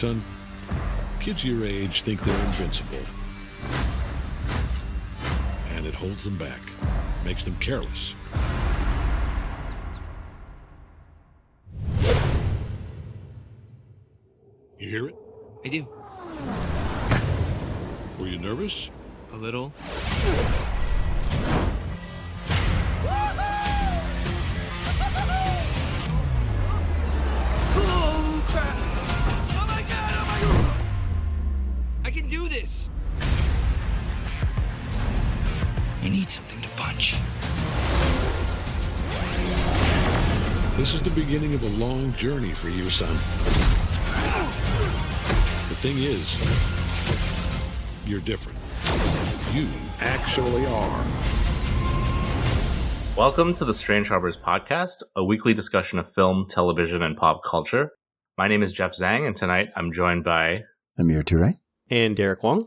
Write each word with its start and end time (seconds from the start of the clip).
Son, 0.00 0.22
kids 1.20 1.44
your 1.44 1.62
age 1.62 2.00
think 2.00 2.22
they're 2.22 2.46
invincible. 2.46 2.96
And 5.72 5.84
it 5.84 5.94
holds 5.94 6.24
them 6.24 6.38
back, 6.38 6.58
makes 7.22 7.42
them 7.42 7.54
careless. 7.56 8.14
You 14.78 14.88
hear 14.88 15.08
it? 15.08 15.16
I 15.66 15.68
do. 15.68 15.86
Were 18.18 18.26
you 18.26 18.38
nervous? 18.38 18.88
A 19.34 19.36
little. 19.36 19.70
Do 32.30 32.48
this! 32.48 32.88
I 36.00 36.08
need 36.08 36.30
something 36.30 36.60
to 36.62 36.68
punch. 36.76 37.16
This 40.76 40.94
is 40.94 41.02
the 41.02 41.10
beginning 41.10 41.54
of 41.54 41.62
a 41.64 41.84
long 41.84 42.12
journey 42.12 42.52
for 42.52 42.68
you, 42.68 42.88
son. 42.88 43.12
The 45.68 45.74
thing 45.82 45.96
is, 45.98 46.38
you're 48.06 48.20
different. 48.20 48.60
You 49.52 49.68
actually 49.98 50.66
are. 50.66 51.04
Welcome 53.16 53.54
to 53.54 53.64
the 53.64 53.74
Strange 53.74 54.06
Harbors 54.06 54.36
podcast, 54.36 55.02
a 55.16 55.24
weekly 55.24 55.52
discussion 55.52 55.98
of 55.98 56.14
film, 56.14 56.46
television, 56.48 57.02
and 57.02 57.16
pop 57.16 57.42
culture. 57.44 57.90
My 58.38 58.46
name 58.46 58.62
is 58.62 58.72
Jeff 58.72 58.92
Zhang, 58.92 59.26
and 59.26 59.34
tonight 59.34 59.66
I'm 59.74 59.92
joined 59.92 60.22
by. 60.22 60.60
Amir 60.96 61.24
Toure. 61.24 61.58
And 61.90 62.16
Derek 62.16 62.44
Wong. 62.44 62.62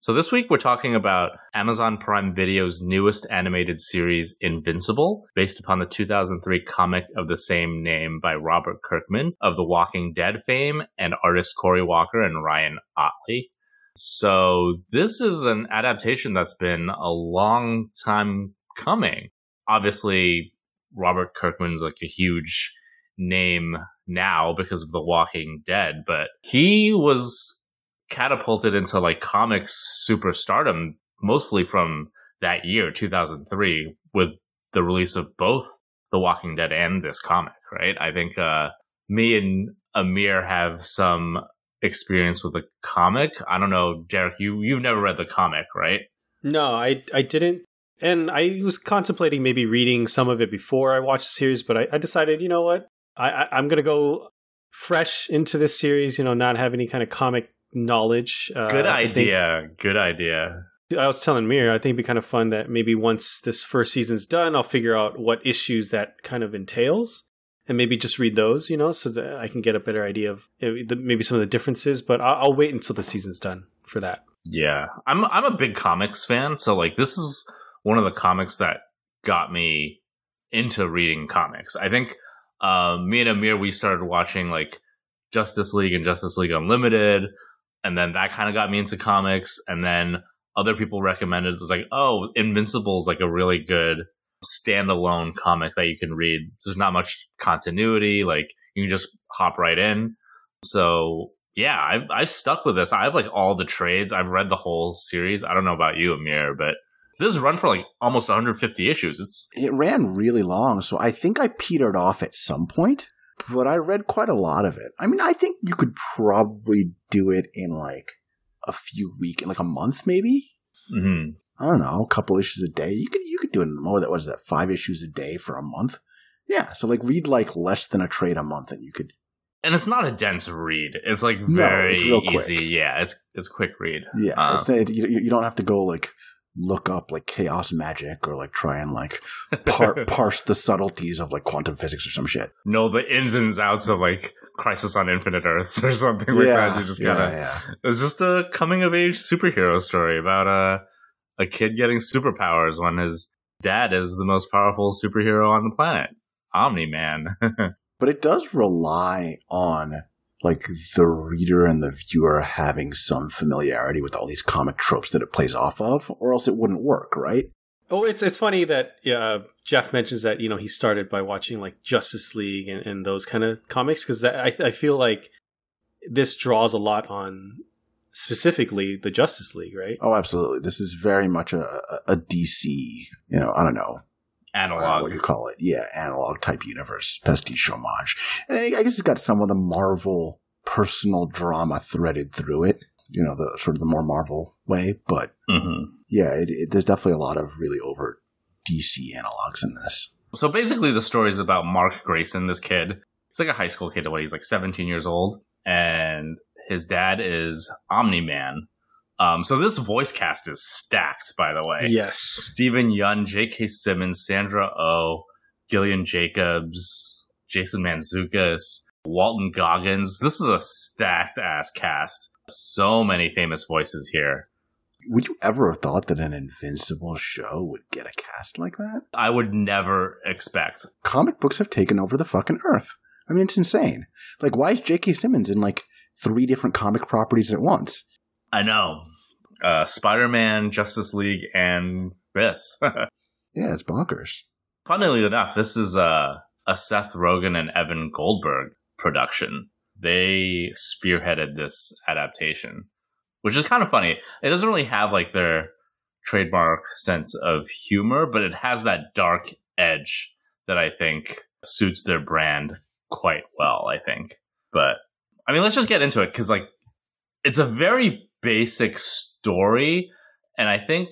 So, 0.00 0.12
this 0.12 0.32
week 0.32 0.46
we're 0.50 0.56
talking 0.56 0.96
about 0.96 1.32
Amazon 1.54 1.98
Prime 1.98 2.34
Video's 2.34 2.80
newest 2.82 3.26
animated 3.30 3.80
series, 3.80 4.34
Invincible, 4.40 5.26
based 5.36 5.60
upon 5.60 5.78
the 5.78 5.86
2003 5.86 6.64
comic 6.64 7.04
of 7.16 7.28
the 7.28 7.36
same 7.36 7.84
name 7.84 8.18
by 8.20 8.34
Robert 8.34 8.78
Kirkman 8.82 9.34
of 9.40 9.54
The 9.54 9.62
Walking 9.62 10.12
Dead 10.16 10.42
fame 10.46 10.82
and 10.98 11.14
artists 11.22 11.52
Cory 11.52 11.84
Walker 11.84 12.22
and 12.22 12.42
Ryan 12.42 12.78
Ottley. 12.96 13.50
So, 13.94 14.78
this 14.90 15.20
is 15.20 15.44
an 15.44 15.68
adaptation 15.70 16.32
that's 16.32 16.54
been 16.54 16.88
a 16.88 17.10
long 17.10 17.90
time 18.04 18.54
coming. 18.76 19.28
Obviously, 19.68 20.54
Robert 20.96 21.34
Kirkman's 21.36 21.82
like 21.82 21.98
a 22.02 22.06
huge 22.06 22.72
name 23.16 23.76
now 24.08 24.54
because 24.56 24.82
of 24.82 24.90
The 24.90 25.02
Walking 25.02 25.62
Dead, 25.66 26.02
but 26.06 26.28
he 26.42 26.92
was 26.92 27.59
catapulted 28.10 28.74
into 28.74 29.00
like 29.00 29.20
comics 29.20 30.04
superstardom 30.08 30.94
mostly 31.22 31.64
from 31.64 32.08
that 32.40 32.64
year 32.64 32.90
2003 32.90 33.94
with 34.12 34.30
the 34.72 34.82
release 34.82 35.16
of 35.16 35.36
both 35.36 35.66
The 36.12 36.18
Walking 36.18 36.56
Dead 36.56 36.72
and 36.72 37.02
this 37.02 37.20
comic, 37.20 37.52
right? 37.72 37.94
I 37.98 38.12
think 38.12 38.36
uh 38.36 38.68
me 39.08 39.36
and 39.36 39.70
Amir 39.94 40.46
have 40.46 40.86
some 40.86 41.38
experience 41.82 42.44
with 42.44 42.52
the 42.52 42.62
comic. 42.82 43.32
I 43.48 43.58
don't 43.58 43.70
know, 43.70 44.04
Derek, 44.08 44.34
you 44.38 44.62
you've 44.62 44.82
never 44.82 45.00
read 45.00 45.16
the 45.16 45.24
comic, 45.24 45.66
right? 45.74 46.00
No, 46.42 46.66
I 46.66 47.02
I 47.12 47.22
didn't, 47.22 47.62
and 48.00 48.30
I 48.30 48.60
was 48.62 48.78
contemplating 48.78 49.42
maybe 49.42 49.66
reading 49.66 50.06
some 50.06 50.28
of 50.28 50.40
it 50.40 50.50
before 50.50 50.94
I 50.94 51.00
watched 51.00 51.28
the 51.28 51.32
series, 51.32 51.62
but 51.62 51.76
I, 51.76 51.86
I 51.92 51.98
decided, 51.98 52.40
you 52.40 52.48
know 52.48 52.62
what, 52.62 52.86
I, 53.16 53.30
I 53.30 53.48
I'm 53.52 53.68
gonna 53.68 53.82
go 53.82 54.28
fresh 54.70 55.28
into 55.28 55.58
this 55.58 55.78
series. 55.78 56.18
You 56.18 56.24
know, 56.24 56.34
not 56.34 56.56
have 56.56 56.74
any 56.74 56.86
kind 56.86 57.02
of 57.02 57.10
comic 57.10 57.50
knowledge. 57.72 58.50
Uh, 58.54 58.68
Good 58.68 58.86
I 58.86 59.04
think- 59.06 59.18
idea. 59.28 59.68
Good 59.78 59.96
idea. 59.96 60.64
I 60.98 61.06
was 61.06 61.22
telling 61.24 61.46
Mir, 61.46 61.70
I 61.72 61.78
think 61.78 61.90
it'd 61.90 61.98
be 61.98 62.02
kind 62.02 62.18
of 62.18 62.26
fun 62.26 62.50
that 62.50 62.68
maybe 62.68 62.96
once 62.96 63.40
this 63.40 63.62
first 63.62 63.92
season's 63.92 64.26
done, 64.26 64.56
I'll 64.56 64.64
figure 64.64 64.96
out 64.96 65.20
what 65.20 65.46
issues 65.46 65.90
that 65.90 66.22
kind 66.24 66.42
of 66.42 66.52
entails, 66.52 67.22
and 67.68 67.76
maybe 67.78 67.96
just 67.96 68.18
read 68.18 68.34
those, 68.34 68.68
you 68.70 68.76
know, 68.76 68.90
so 68.90 69.08
that 69.10 69.36
I 69.36 69.46
can 69.46 69.60
get 69.60 69.76
a 69.76 69.80
better 69.80 70.04
idea 70.04 70.32
of 70.32 70.48
uh, 70.60 70.70
maybe 70.96 71.22
some 71.22 71.36
of 71.36 71.40
the 71.40 71.46
differences. 71.46 72.02
But 72.02 72.20
I'll, 72.20 72.34
I'll 72.50 72.56
wait 72.56 72.74
until 72.74 72.96
the 72.96 73.04
season's 73.04 73.38
done 73.38 73.66
for 73.86 74.00
that. 74.00 74.24
Yeah, 74.44 74.86
I'm 75.06 75.24
I'm 75.26 75.44
a 75.44 75.56
big 75.56 75.76
comics 75.76 76.24
fan, 76.24 76.58
so 76.58 76.74
like 76.74 76.96
this 76.96 77.16
is 77.16 77.46
one 77.84 77.96
of 77.96 78.04
the 78.04 78.10
comics 78.18 78.56
that 78.56 78.78
got 79.24 79.52
me 79.52 80.00
into 80.50 80.88
reading 80.88 81.28
comics. 81.28 81.76
I 81.76 81.88
think 81.88 82.16
uh, 82.60 82.96
me 83.06 83.20
and 83.20 83.28
Amir 83.28 83.56
we 83.56 83.70
started 83.70 84.02
watching 84.04 84.50
like 84.50 84.80
Justice 85.30 85.72
League 85.72 85.92
and 85.94 86.04
Justice 86.04 86.36
League 86.36 86.50
Unlimited, 86.50 87.24
and 87.84 87.96
then 87.96 88.12
that 88.12 88.32
kind 88.32 88.48
of 88.48 88.54
got 88.54 88.70
me 88.70 88.78
into 88.78 88.96
comics. 88.96 89.58
And 89.66 89.84
then 89.84 90.22
other 90.56 90.74
people 90.74 91.02
recommended 91.02 91.54
it 91.54 91.60
was 91.60 91.70
like, 91.70 91.86
oh, 91.92 92.28
Invincible 92.34 92.98
is 92.98 93.06
like 93.06 93.20
a 93.20 93.30
really 93.30 93.58
good 93.58 93.98
standalone 94.44 95.34
comic 95.34 95.72
that 95.76 95.86
you 95.86 95.96
can 95.98 96.14
read. 96.14 96.50
There's 96.64 96.76
not 96.76 96.92
much 96.92 97.26
continuity, 97.40 98.24
like 98.24 98.50
you 98.74 98.84
can 98.84 98.96
just 98.96 99.08
hop 99.32 99.58
right 99.58 99.78
in. 99.78 100.16
So 100.64 101.32
yeah, 101.54 101.78
I've 101.78 102.02
I've 102.14 102.30
stuck 102.30 102.64
with 102.64 102.76
this. 102.76 102.92
I 102.92 103.04
have 103.04 103.14
like 103.14 103.26
all 103.32 103.54
the 103.54 103.64
trades. 103.64 104.12
I've 104.12 104.26
read 104.26 104.50
the 104.50 104.56
whole 104.56 104.94
series. 104.94 105.44
I 105.44 105.54
don't 105.54 105.64
know 105.64 105.74
about 105.74 105.96
you, 105.96 106.14
Amir, 106.14 106.54
but 106.56 106.74
this 107.18 107.36
run 107.38 107.58
for 107.58 107.68
like 107.68 107.84
almost 108.00 108.28
150 108.28 108.90
issues. 108.90 109.20
It's 109.20 109.48
It 109.52 109.72
ran 109.72 110.14
really 110.14 110.42
long, 110.42 110.80
so 110.80 110.98
I 110.98 111.10
think 111.10 111.38
I 111.38 111.48
petered 111.48 111.96
off 111.96 112.22
at 112.22 112.34
some 112.34 112.66
point, 112.66 113.08
but 113.52 113.66
I 113.66 113.76
read 113.76 114.06
quite 114.06 114.28
a 114.28 114.34
lot 114.34 114.64
of 114.64 114.76
it. 114.76 114.92
I 114.98 115.06
mean, 115.06 115.20
I 115.20 115.32
think 115.32 115.56
you 115.62 115.74
could 115.74 115.94
probably 116.16 116.92
do 117.10 117.30
it 117.30 117.46
in 117.54 117.70
like 117.70 118.12
a 118.66 118.72
few 118.72 119.14
weeks, 119.18 119.42
in 119.42 119.48
like 119.48 119.58
a 119.58 119.64
month 119.64 120.06
maybe. 120.06 120.50
mhm. 120.94 121.34
I 121.58 121.66
don't 121.66 121.80
know, 121.80 122.02
a 122.04 122.14
couple 122.14 122.38
issues 122.38 122.62
a 122.62 122.72
day. 122.72 122.92
You 122.92 123.08
could 123.08 123.20
you 123.24 123.38
could 123.38 123.52
do 123.52 123.60
it 123.60 123.64
in 123.64 123.76
more. 123.82 124.00
That 124.00 124.10
was 124.10 124.24
that 124.26 124.40
five 124.46 124.70
issues 124.70 125.02
a 125.02 125.06
day 125.08 125.36
for 125.36 125.56
a 125.56 125.62
month. 125.62 125.98
Yeah, 126.48 126.72
so 126.72 126.86
like 126.86 127.00
read 127.04 127.26
like 127.28 127.54
less 127.54 127.86
than 127.86 128.00
a 128.00 128.08
trade 128.08 128.36
a 128.38 128.42
month, 128.42 128.72
and 128.72 128.82
you 128.82 128.92
could. 128.92 129.12
and 129.62 129.74
it's 129.74 129.86
not 129.86 130.06
a 130.06 130.10
dense 130.10 130.48
read. 130.48 130.92
It's 131.04 131.22
like 131.22 131.38
No, 131.40 131.62
very 131.68 131.94
it's 131.96 132.04
real 132.04 132.22
quick. 132.22 132.48
easy. 132.50 132.64
Yeah, 132.64 133.02
it's 133.02 133.14
it's 133.34 133.48
quick 133.48 133.72
read. 133.78 134.02
Yeah, 134.18 134.34
Um, 134.34 134.56
it's 134.56 134.90
you, 134.90 135.06
you 135.06 135.28
don't 135.30 135.42
have 135.42 135.56
to 135.56 135.62
go 135.62 135.84
like 135.84 136.12
look 136.56 136.88
up 136.88 137.12
like 137.12 137.26
chaos 137.26 137.72
magic 137.72 138.26
or 138.26 138.36
like 138.36 138.52
try 138.52 138.78
and 138.80 138.92
like 138.92 139.22
par- 139.66 140.04
parse 140.06 140.42
the 140.42 140.54
subtleties 140.54 141.20
of 141.20 141.32
like 141.32 141.44
quantum 141.44 141.76
physics 141.76 142.06
or 142.06 142.10
some 142.10 142.26
shit. 142.26 142.52
know 142.64 142.88
the 142.88 143.06
ins 143.14 143.34
and 143.34 143.56
outs 143.58 143.88
of 143.88 144.00
like 144.00 144.34
Crisis 144.56 144.94
on 144.96 145.08
Infinite 145.08 145.44
Earths 145.46 145.82
or 145.82 145.92
something 145.92 146.34
like 146.34 146.46
that. 146.46 146.78
You 146.78 146.84
just 146.84 147.02
gotta. 147.02 147.34
yeah. 147.34 147.60
It's 147.84 148.00
just 148.00 148.20
a 148.20 148.48
coming 148.52 148.82
of 148.82 148.94
age 148.94 149.16
superhero 149.16 149.80
story 149.80 150.18
about 150.18 150.46
a 150.46 150.82
a 151.42 151.46
kid 151.46 151.76
getting 151.76 151.98
superpowers 151.98 152.78
when 152.78 152.98
his 152.98 153.32
dad 153.62 153.92
is 153.92 154.16
the 154.16 154.24
most 154.24 154.50
powerful 154.50 154.92
superhero 154.92 155.48
on 155.48 155.64
the 155.64 155.74
planet, 155.74 156.10
Omni 156.54 156.86
Man. 156.86 157.36
but 157.98 158.08
it 158.08 158.20
does 158.20 158.52
rely 158.52 159.38
on 159.48 160.02
like 160.42 160.66
the 160.96 161.06
reader 161.06 161.66
and 161.66 161.82
the 161.82 161.90
viewer 161.90 162.40
having 162.40 162.92
some 162.94 163.28
familiarity 163.28 164.00
with 164.00 164.16
all 164.16 164.26
these 164.26 164.42
comic 164.42 164.78
tropes 164.78 165.10
that 165.10 165.22
it 165.22 165.32
plays 165.32 165.54
off 165.54 165.80
of, 165.80 166.10
or 166.18 166.32
else 166.32 166.48
it 166.48 166.56
wouldn't 166.56 166.82
work, 166.82 167.14
right? 167.16 167.46
Oh, 167.90 168.04
it's 168.04 168.22
it's 168.22 168.38
funny 168.38 168.64
that 168.64 168.92
uh, 169.12 169.40
Jeff 169.64 169.92
mentions 169.92 170.22
that 170.22 170.40
you 170.40 170.48
know 170.48 170.56
he 170.56 170.68
started 170.68 171.08
by 171.10 171.22
watching 171.22 171.60
like 171.60 171.82
Justice 171.82 172.34
League 172.34 172.68
and, 172.68 172.86
and 172.86 173.04
those 173.04 173.26
kind 173.26 173.42
of 173.44 173.58
comics 173.68 174.04
because 174.04 174.24
I 174.24 174.54
I 174.60 174.70
feel 174.70 174.96
like 174.96 175.30
this 176.08 176.36
draws 176.36 176.72
a 176.72 176.78
lot 176.78 177.08
on 177.10 177.58
specifically 178.12 178.96
the 178.96 179.10
Justice 179.10 179.54
League, 179.54 179.76
right? 179.76 179.98
Oh, 180.00 180.14
absolutely. 180.14 180.60
This 180.60 180.80
is 180.80 180.94
very 180.94 181.28
much 181.28 181.52
a, 181.52 181.62
a 182.06 182.12
a 182.12 182.16
DC, 182.16 182.64
you 182.64 183.38
know, 183.38 183.52
I 183.56 183.64
don't 183.64 183.74
know, 183.74 184.00
analog. 184.54 184.82
what 184.82 184.88
Analog. 184.94 185.12
you 185.12 185.20
call 185.20 185.48
it, 185.48 185.56
yeah, 185.58 185.84
analog 185.94 186.40
type 186.40 186.64
universe, 186.64 187.18
pastiche 187.24 187.68
homage. 187.70 188.16
And 188.48 188.58
I 188.58 188.64
I 188.78 188.82
guess 188.82 188.94
it's 188.94 189.02
got 189.02 189.18
some 189.18 189.40
of 189.42 189.48
the 189.48 189.54
Marvel 189.54 190.39
personal 190.64 191.26
drama 191.26 191.80
threaded 191.80 192.32
through 192.32 192.64
it, 192.64 192.84
you 193.08 193.22
know, 193.22 193.34
the 193.34 193.58
sort 193.58 193.76
of 193.76 193.80
the 193.80 193.86
more 193.86 194.02
Marvel 194.02 194.56
way, 194.66 195.00
but 195.06 195.34
hmm 195.48 195.84
yeah, 196.08 196.32
it, 196.34 196.50
it, 196.50 196.70
there's 196.72 196.84
definitely 196.84 197.12
a 197.12 197.18
lot 197.18 197.36
of 197.36 197.52
really 197.58 197.78
overt 197.78 198.18
DC 198.68 198.98
analogs 199.16 199.62
in 199.62 199.74
this. 199.84 200.12
So 200.34 200.48
basically, 200.48 200.90
the 200.92 201.02
story 201.02 201.30
is 201.30 201.38
about 201.38 201.64
Mark 201.64 202.02
Grayson, 202.04 202.46
this 202.46 202.60
kid. 202.60 203.00
He's 203.28 203.38
like 203.38 203.48
a 203.48 203.52
high 203.52 203.68
school 203.68 203.90
kid. 203.90 204.08
What 204.08 204.20
he's 204.20 204.32
like 204.32 204.44
17 204.44 204.86
years 204.86 205.06
old, 205.06 205.40
and 205.64 206.36
his 206.68 206.84
dad 206.84 207.20
is 207.20 207.70
Omni 207.90 208.20
Man. 208.20 208.66
Um, 209.20 209.44
so 209.44 209.56
this 209.58 209.76
voice 209.78 210.12
cast 210.12 210.48
is 210.48 210.64
stacked, 210.66 211.34
by 211.36 211.52
the 211.52 211.62
way. 211.66 211.88
Yes. 211.90 212.18
Steven 212.20 212.90
Yeun, 212.90 213.26
J.K. 213.26 213.66
Simmons, 213.66 214.24
Sandra 214.24 214.70
Oh, 214.78 215.24
Gillian 215.70 216.06
Jacobs, 216.06 217.28
Jason 217.48 217.82
Mantzoukas, 217.82 218.82
Walton 219.04 219.50
Goggins. 219.54 220.18
This 220.18 220.40
is 220.40 220.48
a 220.48 220.60
stacked 220.60 221.38
ass 221.38 221.70
cast. 221.70 222.30
So 222.48 223.02
many 223.04 223.32
famous 223.34 223.64
voices 223.64 224.10
here. 224.12 224.48
Would 225.08 225.28
you 225.28 225.36
ever 225.40 225.70
have 225.70 225.80
thought 225.80 226.06
that 226.08 226.20
an 226.20 226.34
Invincible 226.34 227.14
show 227.16 227.62
would 227.62 227.82
get 227.90 228.06
a 228.06 228.12
cast 228.16 228.58
like 228.58 228.76
that? 228.76 229.02
I 229.14 229.30
would 229.30 229.54
never 229.54 230.18
expect. 230.26 230.84
Comic 231.04 231.40
books 231.40 231.58
have 231.58 231.70
taken 231.70 231.98
over 231.98 232.16
the 232.16 232.24
fucking 232.24 232.60
earth. 232.64 232.90
I 233.28 233.32
mean, 233.32 233.44
it's 233.44 233.56
insane. 233.56 234.06
Like, 234.42 234.56
why 234.56 234.72
is 234.72 234.80
J.K. 234.80 235.14
Simmons 235.14 235.48
in 235.48 235.60
like 235.60 235.84
three 236.22 236.46
different 236.46 236.74
comic 236.74 237.06
properties 237.06 237.52
at 237.52 237.60
once. 237.60 238.04
I 238.52 238.62
know. 238.62 239.02
Uh, 239.62 239.84
Spider 239.84 240.28
Man, 240.28 240.70
Justice 240.70 241.14
League, 241.14 241.44
and 241.54 242.12
this. 242.34 242.78
Yeah, 243.52 243.74
it's 243.74 243.82
bonkers. 243.82 244.42
Funnily 244.86 245.24
enough, 245.24 245.56
this 245.56 245.76
is 245.76 245.96
a, 245.96 246.40
a 246.68 246.76
Seth 246.76 247.14
Rogen 247.14 247.58
and 247.58 247.68
Evan 247.74 248.12
Goldberg 248.14 248.74
production. 249.00 249.70
They 249.98 250.72
spearheaded 250.76 251.56
this 251.56 251.92
adaptation, 252.06 252.84
which 253.42 253.56
is 253.56 253.66
kind 253.66 253.82
of 253.82 253.90
funny. 253.90 254.18
It 254.42 254.50
doesn't 254.50 254.68
really 254.68 254.84
have 254.84 255.12
like 255.12 255.32
their 255.32 255.70
trademark 256.24 256.82
sense 256.96 257.34
of 257.34 257.68
humor, 257.68 258.26
but 258.26 258.42
it 258.42 258.54
has 258.54 258.84
that 258.84 259.14
dark 259.14 259.50
edge 259.76 260.30
that 260.66 260.78
I 260.78 260.90
think 260.96 261.40
suits 261.64 262.04
their 262.04 262.20
brand 262.20 262.72
quite 263.10 263.42
well, 263.58 263.88
I 263.88 263.98
think. 263.98 264.36
But 264.72 264.96
I 265.48 265.52
mean, 265.52 265.62
let's 265.62 265.74
just 265.74 265.88
get 265.88 266.02
into 266.02 266.22
it 266.22 266.32
because 266.32 266.48
like 266.48 266.68
it's 267.44 267.58
a 267.58 267.66
very 267.66 268.28
basic 268.42 268.98
story, 268.98 270.10
and 270.56 270.68
I 270.68 270.78
think 270.78 271.08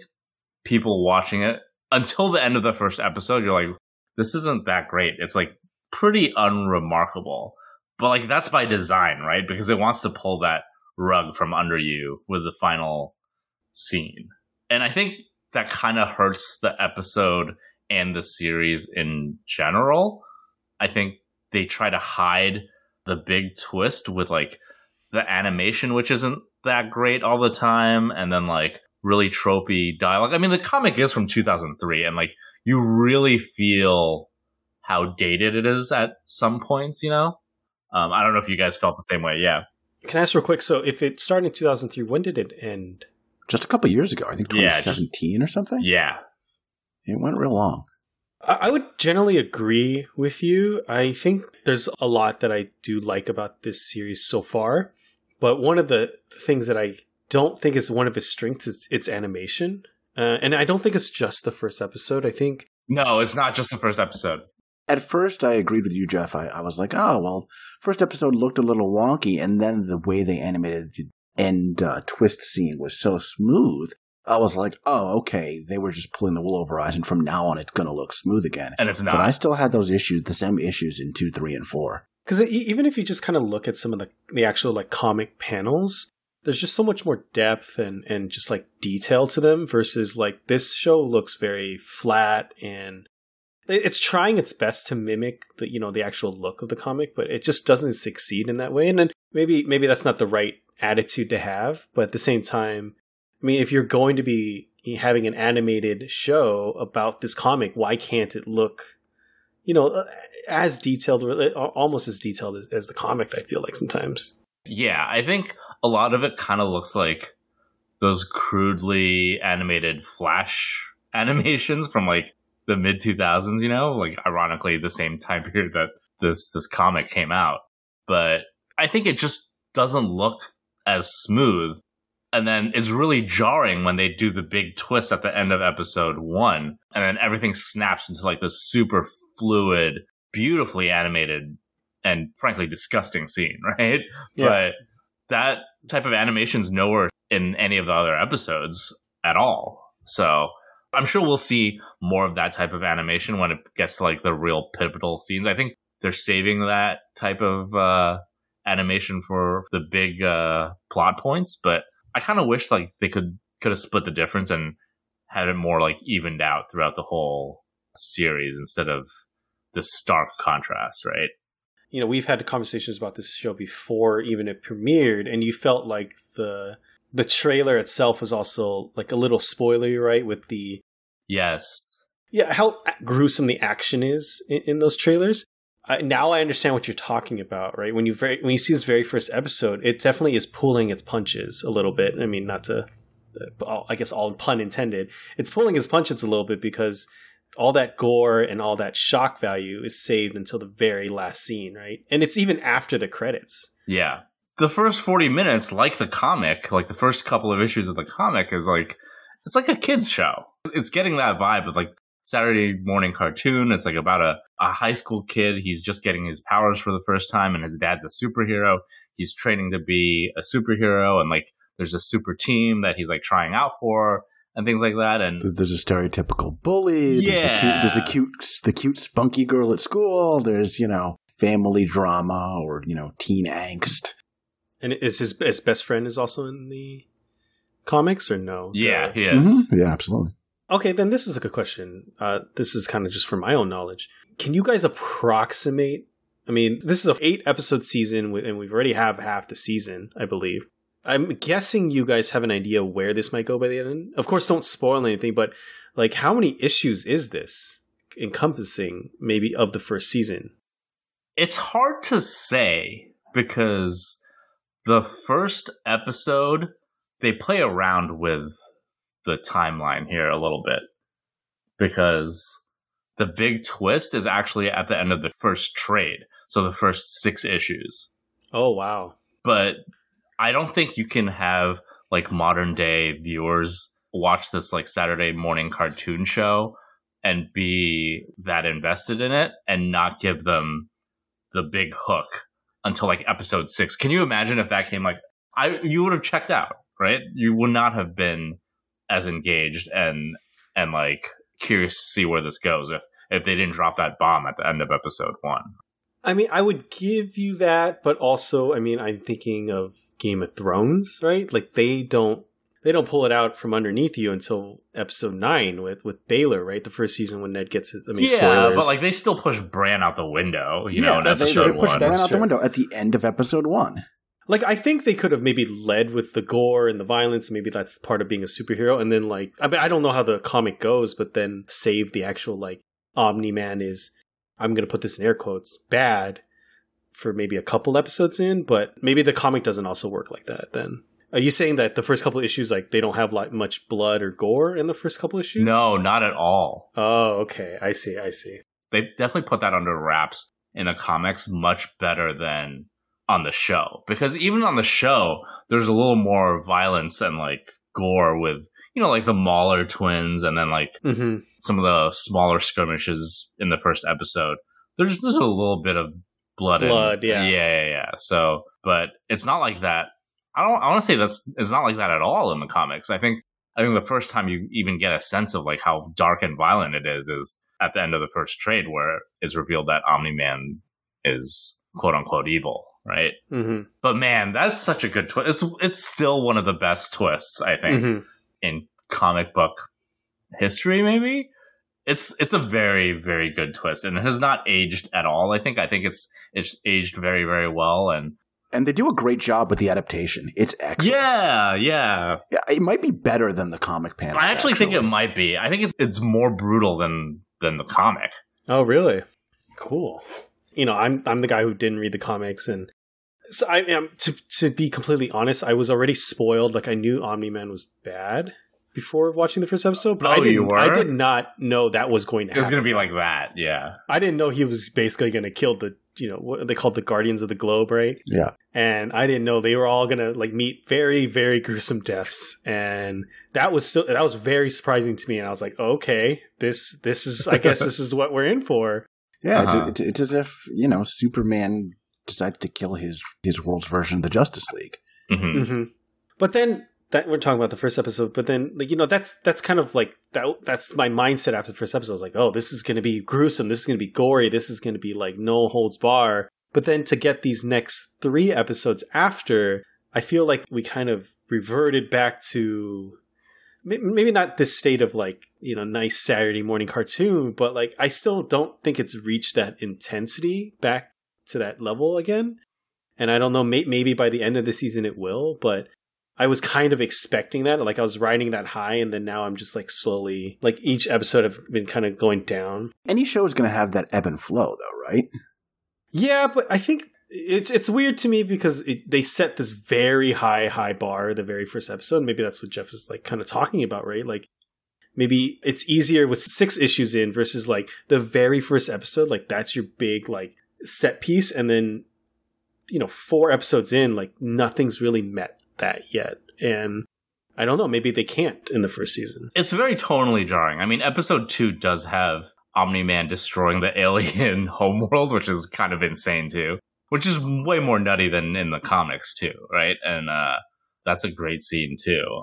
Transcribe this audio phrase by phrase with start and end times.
[0.64, 3.76] people watching it until the end of the first episode, you're like,
[4.16, 5.14] this isn't that great.
[5.18, 5.58] It's like
[5.90, 7.54] pretty unremarkable.
[7.98, 9.46] But like that's by design, right?
[9.46, 10.62] Because it wants to pull that
[10.96, 13.14] rug from under you with the final
[13.70, 14.28] scene.
[14.70, 15.14] And I think
[15.52, 17.54] that kind of hurts the episode
[17.90, 20.22] and the series in general.
[20.78, 21.14] I think
[21.52, 22.60] they try to hide
[23.06, 24.58] the big twist with like
[25.12, 30.34] the animation, which isn't that great all the time, and then like really tropey dialogue.
[30.34, 32.30] I mean, the comic is from 2003, and like
[32.64, 34.28] you really feel
[34.82, 37.02] how dated it is at some points.
[37.02, 37.38] You know,
[37.92, 39.36] um, I don't know if you guys felt the same way.
[39.38, 39.62] Yeah,
[40.06, 40.62] Can I ask real quick?
[40.62, 43.06] So, if it started in 2003, when did it end?
[43.48, 45.80] Just a couple years ago, I think Yeah, just- 2017 or something.
[45.82, 46.18] yeah,
[47.04, 47.84] It went real long.
[48.42, 50.82] I I would generally agree with you.
[50.88, 54.92] I think there's a lot that I do like about this series so far,
[55.40, 56.12] but one of the
[56.46, 56.96] things that I
[57.30, 59.82] don't think is one of its strengths is its animation.
[60.16, 62.24] Uh, and I don't think it's just the first episode.
[62.26, 64.40] I think no, it's not just the first episode.
[64.88, 66.34] At first, I agreed with you, Jeff.
[66.34, 67.48] I, I was like, oh, well,
[67.80, 72.00] first episode looked a little wonky, and then the way they animated the end uh,
[72.06, 73.90] twist scene was so smooth.
[74.26, 77.06] I was like, oh, okay, they were just pulling the wool over our eyes, and
[77.06, 78.72] from now on, it's going to look smooth again.
[78.78, 79.12] And it's not.
[79.12, 82.06] But I still had those issues, the same issues in 2, 3, and 4.
[82.24, 84.90] because even if you just kind of look at some of the the actual like
[84.90, 86.10] comic panels,
[86.44, 90.46] there's just so much more depth and and just like detail to them versus like
[90.46, 93.08] this show looks very flat and it-
[93.68, 97.14] it's trying its best to mimic the you know the actual look of the comic,
[97.14, 98.88] but it just doesn't succeed in that way.
[98.88, 102.42] And then maybe maybe that's not the right attitude to have, but at the same
[102.42, 102.94] time,
[103.42, 104.68] I mean, if you're going to be
[104.98, 108.96] having an animated show about this comic, why can't it look,
[109.64, 110.04] you know, uh,
[110.48, 113.34] as detailed, uh, almost as detailed as, as the comic?
[113.36, 114.38] I feel like sometimes.
[114.64, 117.34] Yeah, I think a lot of it kind of looks like
[118.00, 122.34] those crudely animated Flash animations from like
[122.68, 125.88] the mid 2000s, you know, like ironically the same time period that
[126.20, 127.58] this this comic came out.
[128.06, 128.42] But
[128.78, 130.38] I think it just doesn't look
[130.86, 131.78] as smooth.
[132.32, 135.62] And then it's really jarring when they do the big twist at the end of
[135.62, 140.00] episode 1 and then everything snaps into like this super fluid,
[140.30, 141.56] beautifully animated
[142.04, 144.00] and frankly disgusting scene, right?
[144.34, 144.48] Yeah.
[144.48, 144.72] But
[145.30, 148.94] that type of animation's nowhere in any of the other episodes
[149.24, 149.82] at all.
[150.04, 150.48] So
[150.92, 154.22] I'm sure we'll see more of that type of animation when it gets to like
[154.22, 155.46] the real pivotal scenes.
[155.46, 158.18] I think they're saving that type of uh,
[158.66, 161.82] animation for the big uh, plot points, but
[162.14, 164.74] I kind of wish like they could could have split the difference and
[165.26, 167.64] had it more like evened out throughout the whole
[167.96, 169.08] series instead of
[169.74, 171.28] this stark contrast, right?
[171.90, 175.86] You know, we've had conversations about this show before, even it premiered, and you felt
[175.86, 176.78] like the
[177.12, 180.24] the trailer itself was also like a little spoilery, right?
[180.24, 180.80] With the
[181.26, 181.78] Yes.
[182.30, 185.44] yeah, how gruesome the action is in, in those trailers.
[185.86, 187.94] I, now I understand what you're talking about, right?
[187.94, 191.02] When you very when you see this very first episode, it definitely is pulling its
[191.02, 192.14] punches a little bit.
[192.20, 192.86] I mean, not to,
[193.66, 195.10] uh, I guess all pun intended.
[195.38, 197.06] It's pulling its punches a little bit because
[197.56, 201.74] all that gore and all that shock value is saved until the very last scene,
[201.74, 202.00] right?
[202.10, 203.70] And it's even after the credits.
[203.86, 204.20] Yeah.
[204.58, 208.04] The first 40 minutes, like the comic, like the first couple of issues of the
[208.04, 208.96] comic, is like,
[209.46, 210.44] it's like a kid's show.
[210.74, 211.90] It's getting that vibe of like
[212.22, 213.72] Saturday morning cartoon.
[213.72, 215.56] It's like about a, a high school kid.
[215.62, 218.78] He's just getting his powers for the first time, and his dad's a superhero.
[219.16, 221.46] He's training to be a superhero, and like
[221.76, 224.22] there's a super team that he's like trying out for,
[224.54, 225.20] and things like that.
[225.20, 227.20] And There's- a stereotypical bully.
[227.24, 228.28] There's the cute, there's the cute,
[228.64, 230.40] the cute spunky girl at school.
[230.40, 234.14] There's you know family drama or you know teen angst.
[234.80, 237.04] And is his his best friend is also in the
[237.84, 238.70] comics or no?
[238.74, 239.68] yeah, The- he is.
[239.70, 239.78] Mhm.
[239.78, 240.32] Yeah, absolutely.
[240.70, 242.12] Okay, then this is a good question.
[242.20, 244.08] Uh, this is kind of just for my own knowledge.
[244.38, 246.06] Can you guys approximate?
[246.46, 250.10] I mean, this is a eight episode season, and we've already have half the season,
[250.16, 250.66] I believe.
[251.04, 254.12] I'm guessing you guys have an idea where this might go by the end.
[254.16, 255.52] Of course, don't spoil anything, but
[255.96, 257.80] like, how many issues is this
[258.20, 259.10] encompassing?
[259.20, 260.50] Maybe of the first season.
[261.36, 264.18] It's hard to say because
[264.88, 266.68] the first episode,
[267.20, 268.50] they play around with
[269.26, 270.80] the timeline here a little bit
[271.78, 272.58] because
[273.18, 276.20] the big twist is actually at the end of the first trade.
[276.48, 278.08] So the first six issues.
[278.54, 279.16] Oh wow.
[279.44, 279.74] But
[280.38, 281.80] I don't think you can have
[282.10, 286.78] like modern day viewers watch this like Saturday morning cartoon show
[287.22, 290.88] and be that invested in it and not give them
[291.52, 292.47] the big hook
[292.88, 293.96] until like episode six.
[293.96, 295.18] Can you imagine if that came like
[295.56, 297.20] I you would have checked out, right?
[297.34, 298.58] You would not have been
[299.10, 300.36] as engaged and
[300.74, 301.28] and like
[301.60, 304.66] curious to see where this goes if if they didn't drop that bomb at the
[304.66, 305.74] end of episode one.
[306.24, 310.42] I mean, I would give you that, but also, I mean, I'm thinking of Game
[310.42, 311.50] of Thrones, right?
[311.52, 312.44] Like they don't
[312.88, 316.82] they don't pull it out from underneath you until episode nine with with Baelor, right?
[316.82, 318.02] The first season when Ned gets it.
[318.08, 318.76] I mean, yeah, spoilers.
[318.76, 321.74] but like they still push Bran out the window, you yeah, know, in they, episode
[321.74, 322.00] they push one.
[322.00, 324.06] that That's out the window at the end of episode one.
[324.46, 327.50] like I think they could have maybe led with the gore and the violence.
[327.50, 330.12] Maybe that's part of being a superhero, and then like I mean, I don't know
[330.12, 332.80] how the comic goes, but then save the actual like
[333.16, 334.12] Omni Man is.
[334.58, 335.76] I'm gonna put this in air quotes.
[335.90, 336.40] Bad
[337.12, 340.72] for maybe a couple episodes in, but maybe the comic doesn't also work like that.
[340.72, 343.86] Then are you saying that the first couple issues like they don't have like much
[343.88, 345.64] blood or gore in the first couple issues?
[345.64, 346.90] No, not at all.
[346.96, 347.76] Oh, okay.
[347.80, 348.18] I see.
[348.18, 348.60] I see.
[348.92, 352.86] They definitely put that under wraps in the comics much better than
[353.28, 354.04] on the show.
[354.06, 358.56] Because even on the show, there's a little more violence and like gore with,
[358.94, 363.50] you know, like the Mauler twins and then like hmm some of the smaller skirmishes
[363.58, 364.56] in the first episode.
[364.96, 366.12] There's there's a little bit of
[366.56, 366.80] blood.
[366.80, 367.44] Blood, yeah.
[367.44, 368.10] yeah, yeah, yeah.
[368.16, 370.06] So, but it's not like that.
[370.54, 370.82] I don't.
[370.82, 373.10] I want to say that's it's not like that at all in the comics.
[373.10, 373.44] I think
[373.76, 376.56] I think the first time you even get a sense of like how dark and
[376.56, 380.02] violent it is is at the end of the first trade, where it's revealed that
[380.08, 380.80] Omni Man
[381.24, 383.32] is quote unquote evil, right?
[383.50, 385.62] hmm But man, that's such a good twist.
[385.62, 388.18] It's it's still one of the best twists I think hmm
[388.60, 389.88] in comic book
[390.58, 391.48] history maybe
[392.06, 395.58] it's it's a very very good twist and it has not aged at all i
[395.58, 398.32] think i think it's it's aged very very well and
[398.72, 400.50] And they do a great job with the adaptation.
[400.56, 401.14] It's excellent.
[401.16, 404.38] yeah yeah Yeah, it might be better than the comic panel.
[404.38, 407.84] i actually think it might be i think it's it's more brutal than than the
[407.84, 408.30] comic
[408.70, 409.22] Oh, really?
[409.76, 410.22] Cool.
[410.72, 412.92] You know, I'm I'm the guy who didn't read the comics, and
[413.50, 415.64] so I am to to be completely honest.
[415.64, 416.74] I was already spoiled.
[416.74, 418.52] Like I knew Omni Man was bad
[418.94, 420.52] before watching the first episode, but oh, I Oh, didn't.
[420.52, 420.78] you were?
[420.78, 423.94] I did not know that was going to it was gonna be like that yeah
[424.08, 426.94] I didn't know he was basically going to kill the you know what they called
[426.94, 428.20] the Guardians of the Globe, right?
[428.26, 428.50] Yeah.
[428.74, 433.24] and I didn't know they were all gonna like meet very very gruesome deaths, and
[433.54, 435.38] that was still that was very surprising to me.
[435.38, 438.60] And I was like, okay, this this is I guess this is what we're in
[438.62, 439.06] for.
[439.40, 439.84] Yeah, Uh-huh.
[439.86, 441.92] it's, it's, it's as if you know Superman
[442.26, 444.96] decided to kill his his world's version of the Justice League.
[445.30, 445.82] hmm hmm
[446.38, 449.34] But then that we're talking about the first episode, but then like you know that's
[449.42, 452.12] that's kind of like that that's my mindset after the first episode.
[452.12, 453.68] I was like, oh, this is going to be gruesome.
[453.68, 454.48] This is going to be gory.
[454.48, 456.48] This is going to be like no holds bar.
[456.72, 461.28] But then to get these next three episodes after, I feel like we kind of
[461.48, 463.12] reverted back to
[463.84, 468.08] maybe not this state of like you know nice Saturday morning cartoon, but like I
[468.08, 471.12] still don't think it's reached that intensity back
[471.48, 472.56] to that level again.
[473.20, 475.88] And I don't know, maybe by the end of the season it will, but
[476.38, 477.80] I was kind of expecting that.
[477.80, 481.08] Like I was riding that high, and then now I'm just like slowly, like each
[481.08, 482.92] episode have been kind of going down.
[483.06, 485.28] Any show is going to have that ebb and flow, though, right?
[486.10, 490.32] Yeah, but I think it's it's weird to me because it, they set this very
[490.32, 492.22] high high bar the very first episode.
[492.22, 494.24] Maybe that's what Jeff is like kind of talking about, right?
[494.24, 494.48] Like
[495.16, 499.28] maybe it's easier with six issues in versus like the very first episode.
[499.28, 500.54] Like that's your big like
[500.84, 502.04] set piece, and then
[502.88, 507.04] you know four episodes in, like nothing's really met that yet, and.
[507.60, 507.88] I don't know.
[507.88, 509.48] Maybe they can't in the first season.
[509.56, 512.44] it's very tonally jarring i mean episode two does have
[512.76, 517.98] omni-man destroying the alien homeworld which is kind of insane too which is way more
[517.98, 520.54] nutty than in the comics too right and uh
[521.04, 522.42] that's a great scene too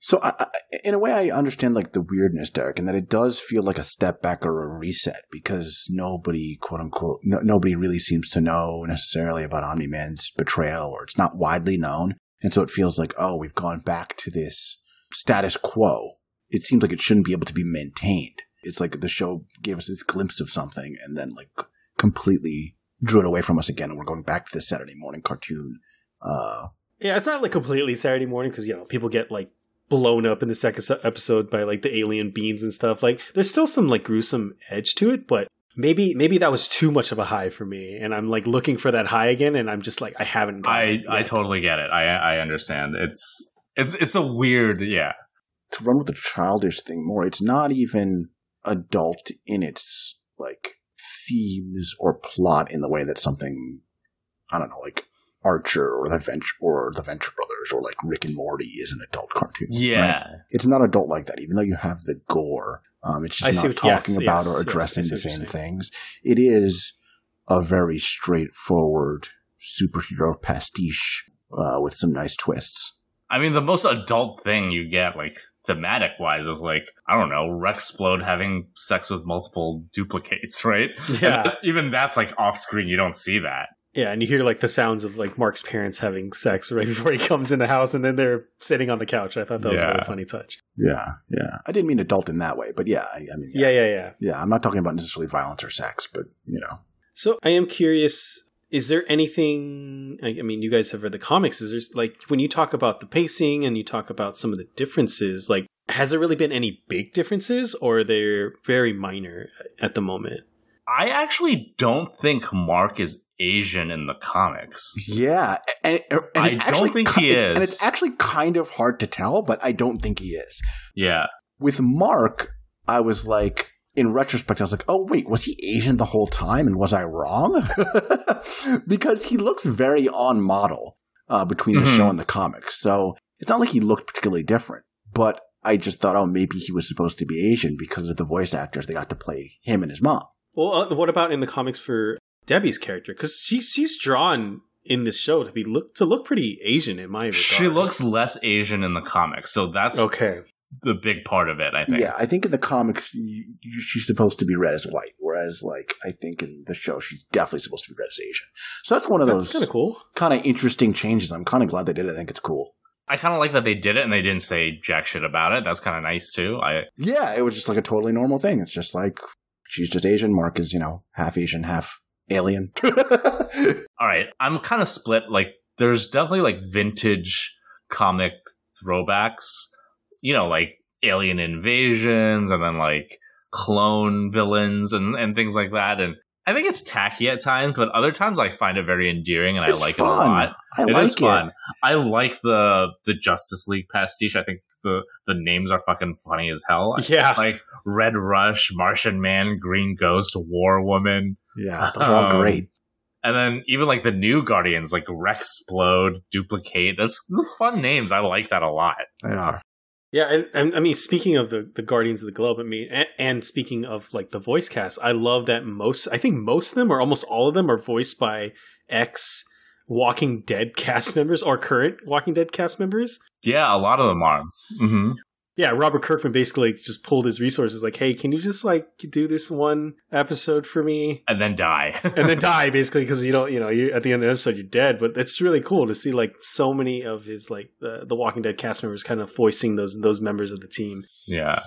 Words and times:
So, 0.00 0.18
I, 0.22 0.32
I, 0.38 0.46
in 0.84 0.94
a 0.94 0.98
way, 0.98 1.12
I 1.12 1.36
understand 1.36 1.74
like 1.74 1.92
the 1.92 2.02
weirdness, 2.02 2.50
Derek, 2.50 2.78
and 2.78 2.86
that 2.86 2.94
it 2.94 3.08
does 3.08 3.40
feel 3.40 3.62
like 3.62 3.78
a 3.78 3.84
step 3.84 4.20
back 4.20 4.44
or 4.44 4.62
a 4.76 4.78
reset 4.78 5.22
because 5.32 5.86
nobody, 5.88 6.58
quote 6.60 6.80
unquote, 6.80 7.20
no, 7.24 7.38
nobody 7.42 7.74
really 7.74 7.98
seems 7.98 8.28
to 8.30 8.40
know 8.40 8.84
necessarily 8.86 9.42
about 9.42 9.64
Omni 9.64 9.86
Man's 9.86 10.30
betrayal, 10.36 10.90
or 10.90 11.04
it's 11.04 11.16
not 11.18 11.36
widely 11.38 11.78
known, 11.78 12.16
and 12.46 12.54
so 12.54 12.62
it 12.62 12.70
feels 12.70 12.96
like, 12.96 13.12
oh, 13.18 13.34
we've 13.34 13.56
gone 13.56 13.80
back 13.80 14.16
to 14.18 14.30
this 14.30 14.80
status 15.12 15.56
quo. 15.56 16.12
It 16.48 16.62
seems 16.62 16.80
like 16.80 16.92
it 16.92 17.00
shouldn't 17.00 17.26
be 17.26 17.32
able 17.32 17.44
to 17.46 17.52
be 17.52 17.64
maintained. 17.64 18.42
It's 18.62 18.78
like 18.78 19.00
the 19.00 19.08
show 19.08 19.46
gave 19.62 19.78
us 19.78 19.88
this 19.88 20.04
glimpse 20.04 20.40
of 20.40 20.48
something 20.48 20.96
and 21.04 21.18
then 21.18 21.34
like 21.34 21.50
completely 21.98 22.76
drew 23.02 23.18
it 23.18 23.26
away 23.26 23.40
from 23.40 23.58
us 23.58 23.68
again, 23.68 23.90
and 23.90 23.98
we're 23.98 24.04
going 24.04 24.22
back 24.22 24.46
to 24.46 24.52
the 24.54 24.60
Saturday 24.60 24.94
morning 24.94 25.22
cartoon. 25.22 25.80
Uh, 26.22 26.68
Yeah, 27.00 27.16
it's 27.16 27.26
not 27.26 27.42
like 27.42 27.50
completely 27.50 27.96
Saturday 27.96 28.26
morning 28.26 28.52
because 28.52 28.68
you 28.68 28.76
know 28.76 28.84
people 28.84 29.08
get 29.08 29.32
like 29.32 29.50
blown 29.88 30.24
up 30.24 30.40
in 30.40 30.48
the 30.48 30.54
second 30.54 30.88
episode 31.02 31.50
by 31.50 31.64
like 31.64 31.82
the 31.82 31.98
alien 31.98 32.30
beams 32.30 32.62
and 32.62 32.72
stuff. 32.72 33.02
Like 33.02 33.20
there's 33.34 33.50
still 33.50 33.66
some 33.66 33.88
like 33.88 34.04
gruesome 34.04 34.54
edge 34.70 34.94
to 34.98 35.10
it, 35.10 35.26
but 35.26 35.48
maybe 35.76 36.14
maybe 36.14 36.38
that 36.38 36.50
was 36.50 36.68
too 36.68 36.90
much 36.90 37.12
of 37.12 37.18
a 37.18 37.24
high 37.24 37.50
for 37.50 37.64
me, 37.64 37.96
and 38.00 38.14
I'm 38.14 38.28
like 38.28 38.46
looking 38.46 38.76
for 38.76 38.90
that 38.90 39.06
high 39.06 39.28
again, 39.28 39.54
and 39.54 39.70
I'm 39.70 39.82
just 39.82 40.00
like 40.00 40.14
I 40.18 40.24
haven't. 40.24 40.62
got 40.62 40.78
I 40.78 41.02
I 41.08 41.22
totally 41.22 41.60
get 41.60 41.78
it. 41.78 41.90
I 41.90 42.04
I 42.06 42.38
understand. 42.38 42.94
It's 42.96 43.50
it's 43.76 43.94
it's 43.94 44.14
a 44.14 44.26
weird 44.26 44.80
yeah. 44.80 45.12
to 45.72 45.84
run 45.84 45.98
with 45.98 46.06
the 46.06 46.14
childish 46.14 46.82
thing 46.82 47.06
more, 47.06 47.24
it's 47.24 47.42
not 47.42 47.70
even 47.72 48.30
adult 48.64 49.30
in 49.46 49.62
its 49.62 50.18
like 50.38 50.74
themes 51.28 51.94
or 51.98 52.14
plot 52.14 52.70
in 52.70 52.80
the 52.80 52.88
way 52.88 53.04
that 53.04 53.18
something 53.18 53.82
I 54.50 54.58
don't 54.58 54.70
know, 54.70 54.80
like 54.82 55.06
Archer 55.44 55.88
or 55.88 56.08
the 56.08 56.18
Venture 56.18 56.54
or 56.60 56.92
the 56.94 57.02
Venture 57.02 57.32
Brothers 57.36 57.72
or 57.72 57.82
like 57.82 57.96
Rick 58.02 58.24
and 58.24 58.34
Morty 58.34 58.66
is 58.66 58.92
an 58.92 59.06
adult 59.08 59.30
cartoon. 59.30 59.68
right? 59.70 59.80
Yeah. 59.80 60.26
It's 60.50 60.66
not 60.66 60.82
adult 60.82 61.08
like 61.08 61.26
that, 61.26 61.40
even 61.40 61.56
though 61.56 61.62
you 61.62 61.76
have 61.76 62.02
the 62.02 62.20
gore. 62.28 62.82
Um, 63.06 63.24
it's 63.24 63.36
just 63.36 63.60
see 63.60 63.68
not 63.68 63.74
what- 63.74 63.84
yes, 63.84 64.06
talking 64.06 64.22
about 64.22 64.44
yes, 64.44 64.46
or 64.48 64.60
addressing 64.60 65.02
I 65.02 65.04
see 65.04 65.10
the 65.10 65.18
same 65.18 65.46
things. 65.46 65.90
It 66.24 66.38
is 66.38 66.92
a 67.48 67.62
very 67.62 67.98
straightforward 67.98 69.28
superhero 69.60 70.40
pastiche 70.40 71.24
uh, 71.56 71.78
with 71.80 71.94
some 71.94 72.12
nice 72.12 72.36
twists. 72.36 73.00
I 73.30 73.38
mean, 73.38 73.52
the 73.52 73.60
most 73.60 73.84
adult 73.84 74.42
thing 74.44 74.70
you 74.70 74.88
get, 74.88 75.16
like 75.16 75.36
thematic 75.66 76.12
wise, 76.20 76.46
is 76.46 76.60
like 76.60 76.84
I 77.08 77.18
don't 77.18 77.28
know, 77.30 77.48
Rex 77.50 77.90
Splode 77.90 78.24
having 78.24 78.68
sex 78.76 79.10
with 79.10 79.24
multiple 79.24 79.84
duplicates, 79.92 80.64
right? 80.72 80.90
Yeah. 81.20 81.54
Even 81.62 81.90
that's 81.90 82.16
like 82.16 82.32
off 82.38 82.58
screen. 82.58 82.88
You 82.88 82.96
don't 82.96 83.16
see 83.16 83.38
that. 83.40 83.68
Yeah, 83.96 84.12
and 84.12 84.20
you 84.20 84.28
hear 84.28 84.42
like 84.42 84.60
the 84.60 84.68
sounds 84.68 85.04
of 85.04 85.16
like 85.16 85.38
Mark's 85.38 85.62
parents 85.62 85.98
having 85.98 86.32
sex 86.34 86.70
right 86.70 86.86
before 86.94 87.12
he 87.12 87.18
comes 87.18 87.50
in 87.50 87.58
the 87.58 87.66
house, 87.66 87.94
and 87.94 88.04
then 88.04 88.16
they're 88.16 88.44
sitting 88.60 88.90
on 88.90 88.98
the 88.98 89.06
couch. 89.06 89.36
I 89.38 89.44
thought 89.44 89.62
that 89.62 89.70
was 89.70 89.80
a 89.80 89.88
really 89.88 90.04
funny 90.04 90.24
touch. 90.26 90.58
Yeah, 90.76 91.14
yeah. 91.30 91.58
I 91.66 91.72
didn't 91.72 91.88
mean 91.88 91.98
adult 91.98 92.28
in 92.28 92.38
that 92.38 92.58
way, 92.58 92.72
but 92.76 92.86
yeah, 92.86 93.06
I, 93.12 93.26
I 93.32 93.36
mean, 93.36 93.50
Yeah, 93.54 93.70
yeah, 93.70 93.86
yeah. 93.86 94.10
Yeah, 94.20 94.40
I'm 94.40 94.50
not 94.50 94.62
talking 94.62 94.78
about 94.78 94.94
necessarily 94.94 95.28
violence 95.28 95.64
or 95.64 95.70
sex, 95.70 96.06
but 96.06 96.26
you 96.44 96.60
know, 96.60 96.80
So 97.14 97.38
I 97.42 97.50
am 97.50 97.66
curious. 97.66 98.42
Is 98.70 98.88
there 98.88 99.04
anything? 99.08 100.18
I 100.22 100.36
I 100.38 100.42
mean, 100.42 100.60
you 100.60 100.70
guys 100.70 100.90
have 100.90 101.02
read 101.02 101.12
the 101.12 101.18
comics. 101.18 101.62
Is 101.62 101.70
there 101.70 101.80
like 101.94 102.16
when 102.28 102.38
you 102.38 102.48
talk 102.48 102.74
about 102.74 103.00
the 103.00 103.06
pacing 103.06 103.64
and 103.64 103.78
you 103.78 103.84
talk 103.84 104.10
about 104.10 104.36
some 104.36 104.52
of 104.52 104.58
the 104.58 104.68
differences? 104.76 105.48
Like, 105.48 105.66
has 105.88 106.10
there 106.10 106.18
really 106.18 106.36
been 106.36 106.52
any 106.52 106.82
big 106.88 107.14
differences, 107.14 107.74
or 107.76 108.04
they're 108.04 108.54
very 108.66 108.92
minor 108.92 109.48
at 109.80 109.94
the 109.94 110.02
moment? 110.02 110.40
I 110.88 111.08
actually 111.08 111.74
don't 111.78 112.16
think 112.18 112.52
Mark 112.52 113.00
is 113.00 113.22
Asian 113.40 113.90
in 113.90 114.06
the 114.06 114.14
comics. 114.20 114.92
yeah, 115.08 115.58
and, 115.82 116.00
and 116.10 116.20
I 116.34 116.50
don't 116.50 116.60
actually 116.62 116.90
think 116.90 117.14
ki- 117.14 117.20
he 117.20 117.30
is, 117.32 117.44
and 117.54 117.62
it's 117.62 117.82
actually 117.82 118.12
kind 118.18 118.56
of 118.56 118.70
hard 118.70 119.00
to 119.00 119.06
tell, 119.06 119.42
but 119.42 119.58
I 119.62 119.72
don't 119.72 119.98
think 119.98 120.20
he 120.20 120.28
is. 120.30 120.62
Yeah. 120.94 121.26
With 121.58 121.80
Mark, 121.80 122.50
I 122.88 123.00
was 123.00 123.26
like, 123.26 123.70
in 123.94 124.12
retrospect, 124.12 124.60
I 124.60 124.64
was 124.64 124.72
like, 124.72 124.84
oh 124.88 125.06
wait, 125.08 125.28
was 125.28 125.44
he 125.44 125.56
Asian 125.76 125.96
the 125.96 126.04
whole 126.06 126.26
time, 126.26 126.66
and 126.66 126.76
was 126.78 126.92
I 126.92 127.04
wrong? 127.04 127.66
because 128.86 129.24
he 129.26 129.36
looks 129.36 129.64
very 129.64 130.08
on 130.08 130.40
model 130.40 130.96
uh, 131.28 131.44
between 131.44 131.78
the 131.80 131.86
Mhm. 131.86 131.96
show 131.96 132.08
and 132.08 132.18
the 132.18 132.24
comics, 132.24 132.80
so 132.80 133.14
it's 133.38 133.48
not 133.48 133.60
like 133.60 133.70
he 133.70 133.80
looked 133.80 134.06
particularly 134.06 134.42
different, 134.44 134.84
but. 135.12 135.40
I 135.62 135.76
just 135.76 135.98
thought, 136.00 136.14
oh, 136.14 136.26
maybe 136.26 136.58
he 136.58 136.70
was 136.70 136.86
supposed 136.86 137.18
to 137.18 137.26
be 137.26 137.50
Asian 137.52 137.74
because 137.76 138.08
of 138.08 138.18
the 138.18 138.24
voice 138.24 138.54
actors. 138.54 138.86
They 138.86 138.94
got 138.94 139.08
to 139.10 139.16
play 139.16 139.54
him 139.64 139.82
and 139.82 139.90
his 139.90 140.00
mom. 140.00 140.22
Well, 140.54 140.72
uh, 140.92 140.94
what 140.94 141.08
about 141.08 141.32
in 141.32 141.40
the 141.40 141.46
comics 141.48 141.80
for 141.80 142.16
Debbie's 142.46 142.78
character? 142.78 143.12
Because 143.12 143.38
she 143.38 143.60
she's 143.60 143.98
drawn 144.00 144.60
in 144.84 145.04
this 145.04 145.18
show 145.18 145.42
to 145.42 145.52
be 145.52 145.64
look 145.64 145.94
to 145.96 146.04
look 146.04 146.24
pretty 146.24 146.58
Asian 146.62 146.98
in 146.98 147.10
my 147.10 147.18
regard. 147.18 147.34
She 147.34 147.68
looks 147.68 148.00
less 148.00 148.38
Asian 148.42 148.82
in 148.84 148.94
the 148.94 149.00
comics, 149.00 149.52
so 149.52 149.70
that's 149.72 149.98
okay. 149.98 150.40
the 150.82 150.94
big 150.94 151.24
part 151.24 151.48
of 151.50 151.58
it. 151.60 151.74
I 151.74 151.84
think. 151.84 151.98
Yeah, 151.98 152.14
I 152.16 152.26
think 152.26 152.44
in 152.44 152.50
the 152.50 152.58
comics 152.58 153.12
you, 153.14 153.44
you, 153.60 153.80
she's 153.80 154.06
supposed 154.06 154.38
to 154.38 154.44
be 154.44 154.54
read 154.54 154.74
as 154.74 154.84
white, 154.84 155.12
whereas 155.18 155.62
like 155.64 155.94
I 156.04 156.12
think 156.12 156.42
in 156.42 156.64
the 156.66 156.74
show 156.74 157.00
she's 157.00 157.24
definitely 157.32 157.60
supposed 157.60 157.84
to 157.86 157.94
be 157.94 157.96
read 157.98 158.08
as 158.10 158.20
Asian. 158.20 158.46
So 158.84 158.94
that's 158.94 159.08
one 159.08 159.20
of 159.20 159.26
That's 159.26 159.46
those 159.46 159.52
kind 159.52 159.64
of 159.64 159.70
cool. 159.70 160.00
kind 160.14 160.34
of 160.34 160.44
interesting 160.44 160.92
changes. 160.92 161.32
I'm 161.32 161.44
kind 161.44 161.62
of 161.62 161.68
glad 161.68 161.86
they 161.86 161.92
did 161.92 162.06
it. 162.06 162.12
I 162.12 162.14
think 162.14 162.30
it's 162.30 162.40
cool. 162.40 162.74
I 163.08 163.16
kind 163.16 163.32
of 163.34 163.38
like 163.38 163.52
that 163.52 163.64
they 163.64 163.74
did 163.74 163.96
it 163.96 164.02
and 164.02 164.12
they 164.12 164.22
didn't 164.22 164.42
say 164.42 164.80
jack 164.82 165.06
shit 165.06 165.22
about 165.22 165.52
it. 165.52 165.62
That's 165.64 165.78
kind 165.78 165.96
of 165.96 166.02
nice 166.02 166.32
too. 166.32 166.58
I 166.60 166.82
Yeah, 166.96 167.34
it 167.34 167.42
was 167.42 167.54
just 167.54 167.68
like 167.68 167.78
a 167.78 167.82
totally 167.82 168.12
normal 168.12 168.38
thing. 168.38 168.60
It's 168.60 168.72
just 168.72 168.94
like 168.94 169.20
she's 169.68 169.90
just 169.90 170.06
Asian. 170.06 170.34
Mark 170.34 170.58
is 170.58 170.72
you 170.72 170.78
know 170.78 171.04
half 171.12 171.38
Asian, 171.38 171.62
half 171.64 172.00
alien. 172.30 172.72
all 172.84 174.06
right. 174.06 174.26
I'm 174.40 174.58
kind 174.60 174.82
of 174.82 174.88
split. 174.88 175.24
Like, 175.30 175.48
there's 175.78 176.08
definitely 176.08 176.40
like 176.40 176.58
vintage 176.70 177.54
comic 177.90 178.32
throwbacks. 178.82 179.46
You 180.22 180.34
know, 180.34 180.48
like 180.48 180.78
alien 181.02 181.38
invasions 181.38 182.50
and 182.50 182.62
then 182.62 182.78
like 182.78 183.18
clone 183.50 184.32
villains 184.32 184.92
and 184.92 185.14
and 185.14 185.34
things 185.34 185.54
like 185.54 185.72
that. 185.72 186.00
And 186.00 186.16
I 186.48 186.54
think 186.54 186.68
it's 186.68 186.80
tacky 186.82 187.28
at 187.28 187.40
times, 187.40 187.74
but 187.76 187.88
other 187.88 188.12
times 188.12 188.38
I 188.38 188.50
find 188.50 188.78
it 188.78 188.86
very 188.86 189.10
endearing 189.10 189.58
and 189.58 189.66
It's 189.68 189.80
I 189.80 189.84
like 189.84 189.94
fun. 189.96 190.06
it 190.06 190.10
a 190.12 190.14
lot. 190.16 190.56
I 190.78 190.82
It 190.82 190.88
like 190.92 191.04
is 191.04 191.14
fun. 191.16 191.48
it. 191.48 191.54
I 191.82 191.94
like 191.94 192.40
the 192.42 192.86
the 193.04 193.14
Justice 193.14 193.66
League 193.66 193.88
pastiche. 193.92 194.36
I 194.36 194.44
think 194.44 194.60
the 194.84 195.00
the 195.26 195.34
names 195.36 195.70
are 195.72 195.82
fucking 195.84 196.14
funny 196.24 196.48
as 196.50 196.62
hell. 196.68 196.96
Yeah. 197.08 197.34
Like 197.36 197.60
Red 197.84 198.14
Rush, 198.16 198.70
Martian 198.72 199.20
Man, 199.20 199.58
Green 199.60 199.96
Ghost, 199.98 200.34
War 200.36 200.84
Woman, 200.84 201.36
Yeah, 201.56 201.90
those 201.94 202.02
are 202.04 202.14
all 202.14 202.30
Um, 202.36 202.40
great. 202.40 202.68
and 203.24 203.34
then 203.34 203.64
even 203.66 203.86
like 203.86 204.04
the 204.04 204.12
new 204.12 204.44
Guardians, 204.44 204.92
like 204.92 205.06
Rexplode, 205.06 206.22
Dupli-Kate. 206.34 206.94
That's, 206.98 207.24
that's 207.28 207.54
fun 207.58 207.80
names. 207.80 208.12
I 208.12 208.20
like 208.20 208.50
that 208.50 208.62
a 208.62 208.70
lot. 208.70 208.96
They 209.22 209.30
are. 209.32 209.60
Yeah, 210.12 210.42
and, 210.54 210.74
I 210.74 210.80
mean, 210.80 210.94
speaking 210.94 211.36
of 211.36 211.50
the, 211.50 211.70
the 211.74 211.82
Guardians 211.82 212.22
of 212.22 212.26
the 212.26 212.32
Globe, 212.32 212.58
I 212.60 212.62
mean, 212.62 212.88
and, 212.90 213.08
and 213.18 213.44
speaking 213.44 213.84
of 213.84 214.12
like 214.14 214.30
the 214.30 214.38
voice 214.38 214.68
cast, 214.68 214.98
I 215.02 215.12
love 215.12 215.46
that 215.46 215.64
most, 215.64 216.06
I 216.12 216.18
think 216.18 216.36
most 216.36 216.70
of 216.70 216.74
them 216.76 216.92
or 216.92 217.00
almost 217.00 217.24
all 217.24 217.48
of 217.48 217.54
them 217.54 217.70
are 217.70 217.78
voiced 217.78 218.18
by 218.18 218.52
ex 218.88 219.44
Walking 219.88 220.42
Dead 220.42 220.76
cast 220.76 221.16
members 221.16 221.42
or 221.42 221.58
current 221.58 222.06
Walking 222.06 222.34
Dead 222.34 222.52
cast 222.52 222.78
members. 222.78 223.18
Yeah, 223.42 223.74
a 223.74 223.78
lot 223.78 224.00
of 224.00 224.06
them 224.06 224.22
are. 224.22 224.42
hmm 224.78 225.12
Yeah, 225.56 225.70
Robert 225.70 226.02
Kirkman 226.02 226.32
basically 226.32 226.74
just 226.74 227.02
pulled 227.02 227.24
his 227.24 227.40
resources, 227.40 227.82
like, 227.82 227.96
hey, 227.96 228.12
can 228.12 228.30
you 228.30 228.38
just 228.38 228.64
like 228.64 228.88
do 229.10 229.26
this 229.26 229.50
one 229.50 229.94
episode 230.12 230.66
for 230.66 230.82
me? 230.82 231.22
And 231.26 231.40
then 231.40 231.56
die. 231.56 231.98
and 232.04 232.28
then 232.28 232.38
die 232.38 232.70
basically 232.70 233.02
because 233.02 233.24
you 233.24 233.32
don't 233.32 233.52
you 233.52 233.60
know 233.60 233.68
you 233.68 233.90
at 233.92 234.02
the 234.02 234.12
end 234.12 234.22
of 234.22 234.26
the 234.26 234.30
episode 234.30 234.56
you're 234.56 234.64
dead 234.64 234.98
but 234.98 235.16
it's 235.16 235.40
really 235.40 235.60
cool 235.60 235.86
to 235.86 235.94
see 235.94 236.12
like 236.12 236.34
so 236.40 236.72
many 236.72 237.04
of 237.04 237.24
his 237.24 237.50
like 237.50 237.70
the, 237.80 238.04
the 238.06 238.14
walking 238.14 238.42
dead 238.42 238.58
cast 238.58 238.82
members 238.82 239.02
kind 239.02 239.20
of 239.20 239.34
voicing 239.34 239.76
those 239.76 239.98
those 240.00 240.20
members 240.20 240.52
of 240.52 240.60
the 240.60 240.68
team 240.68 241.04
yeah. 241.26 241.60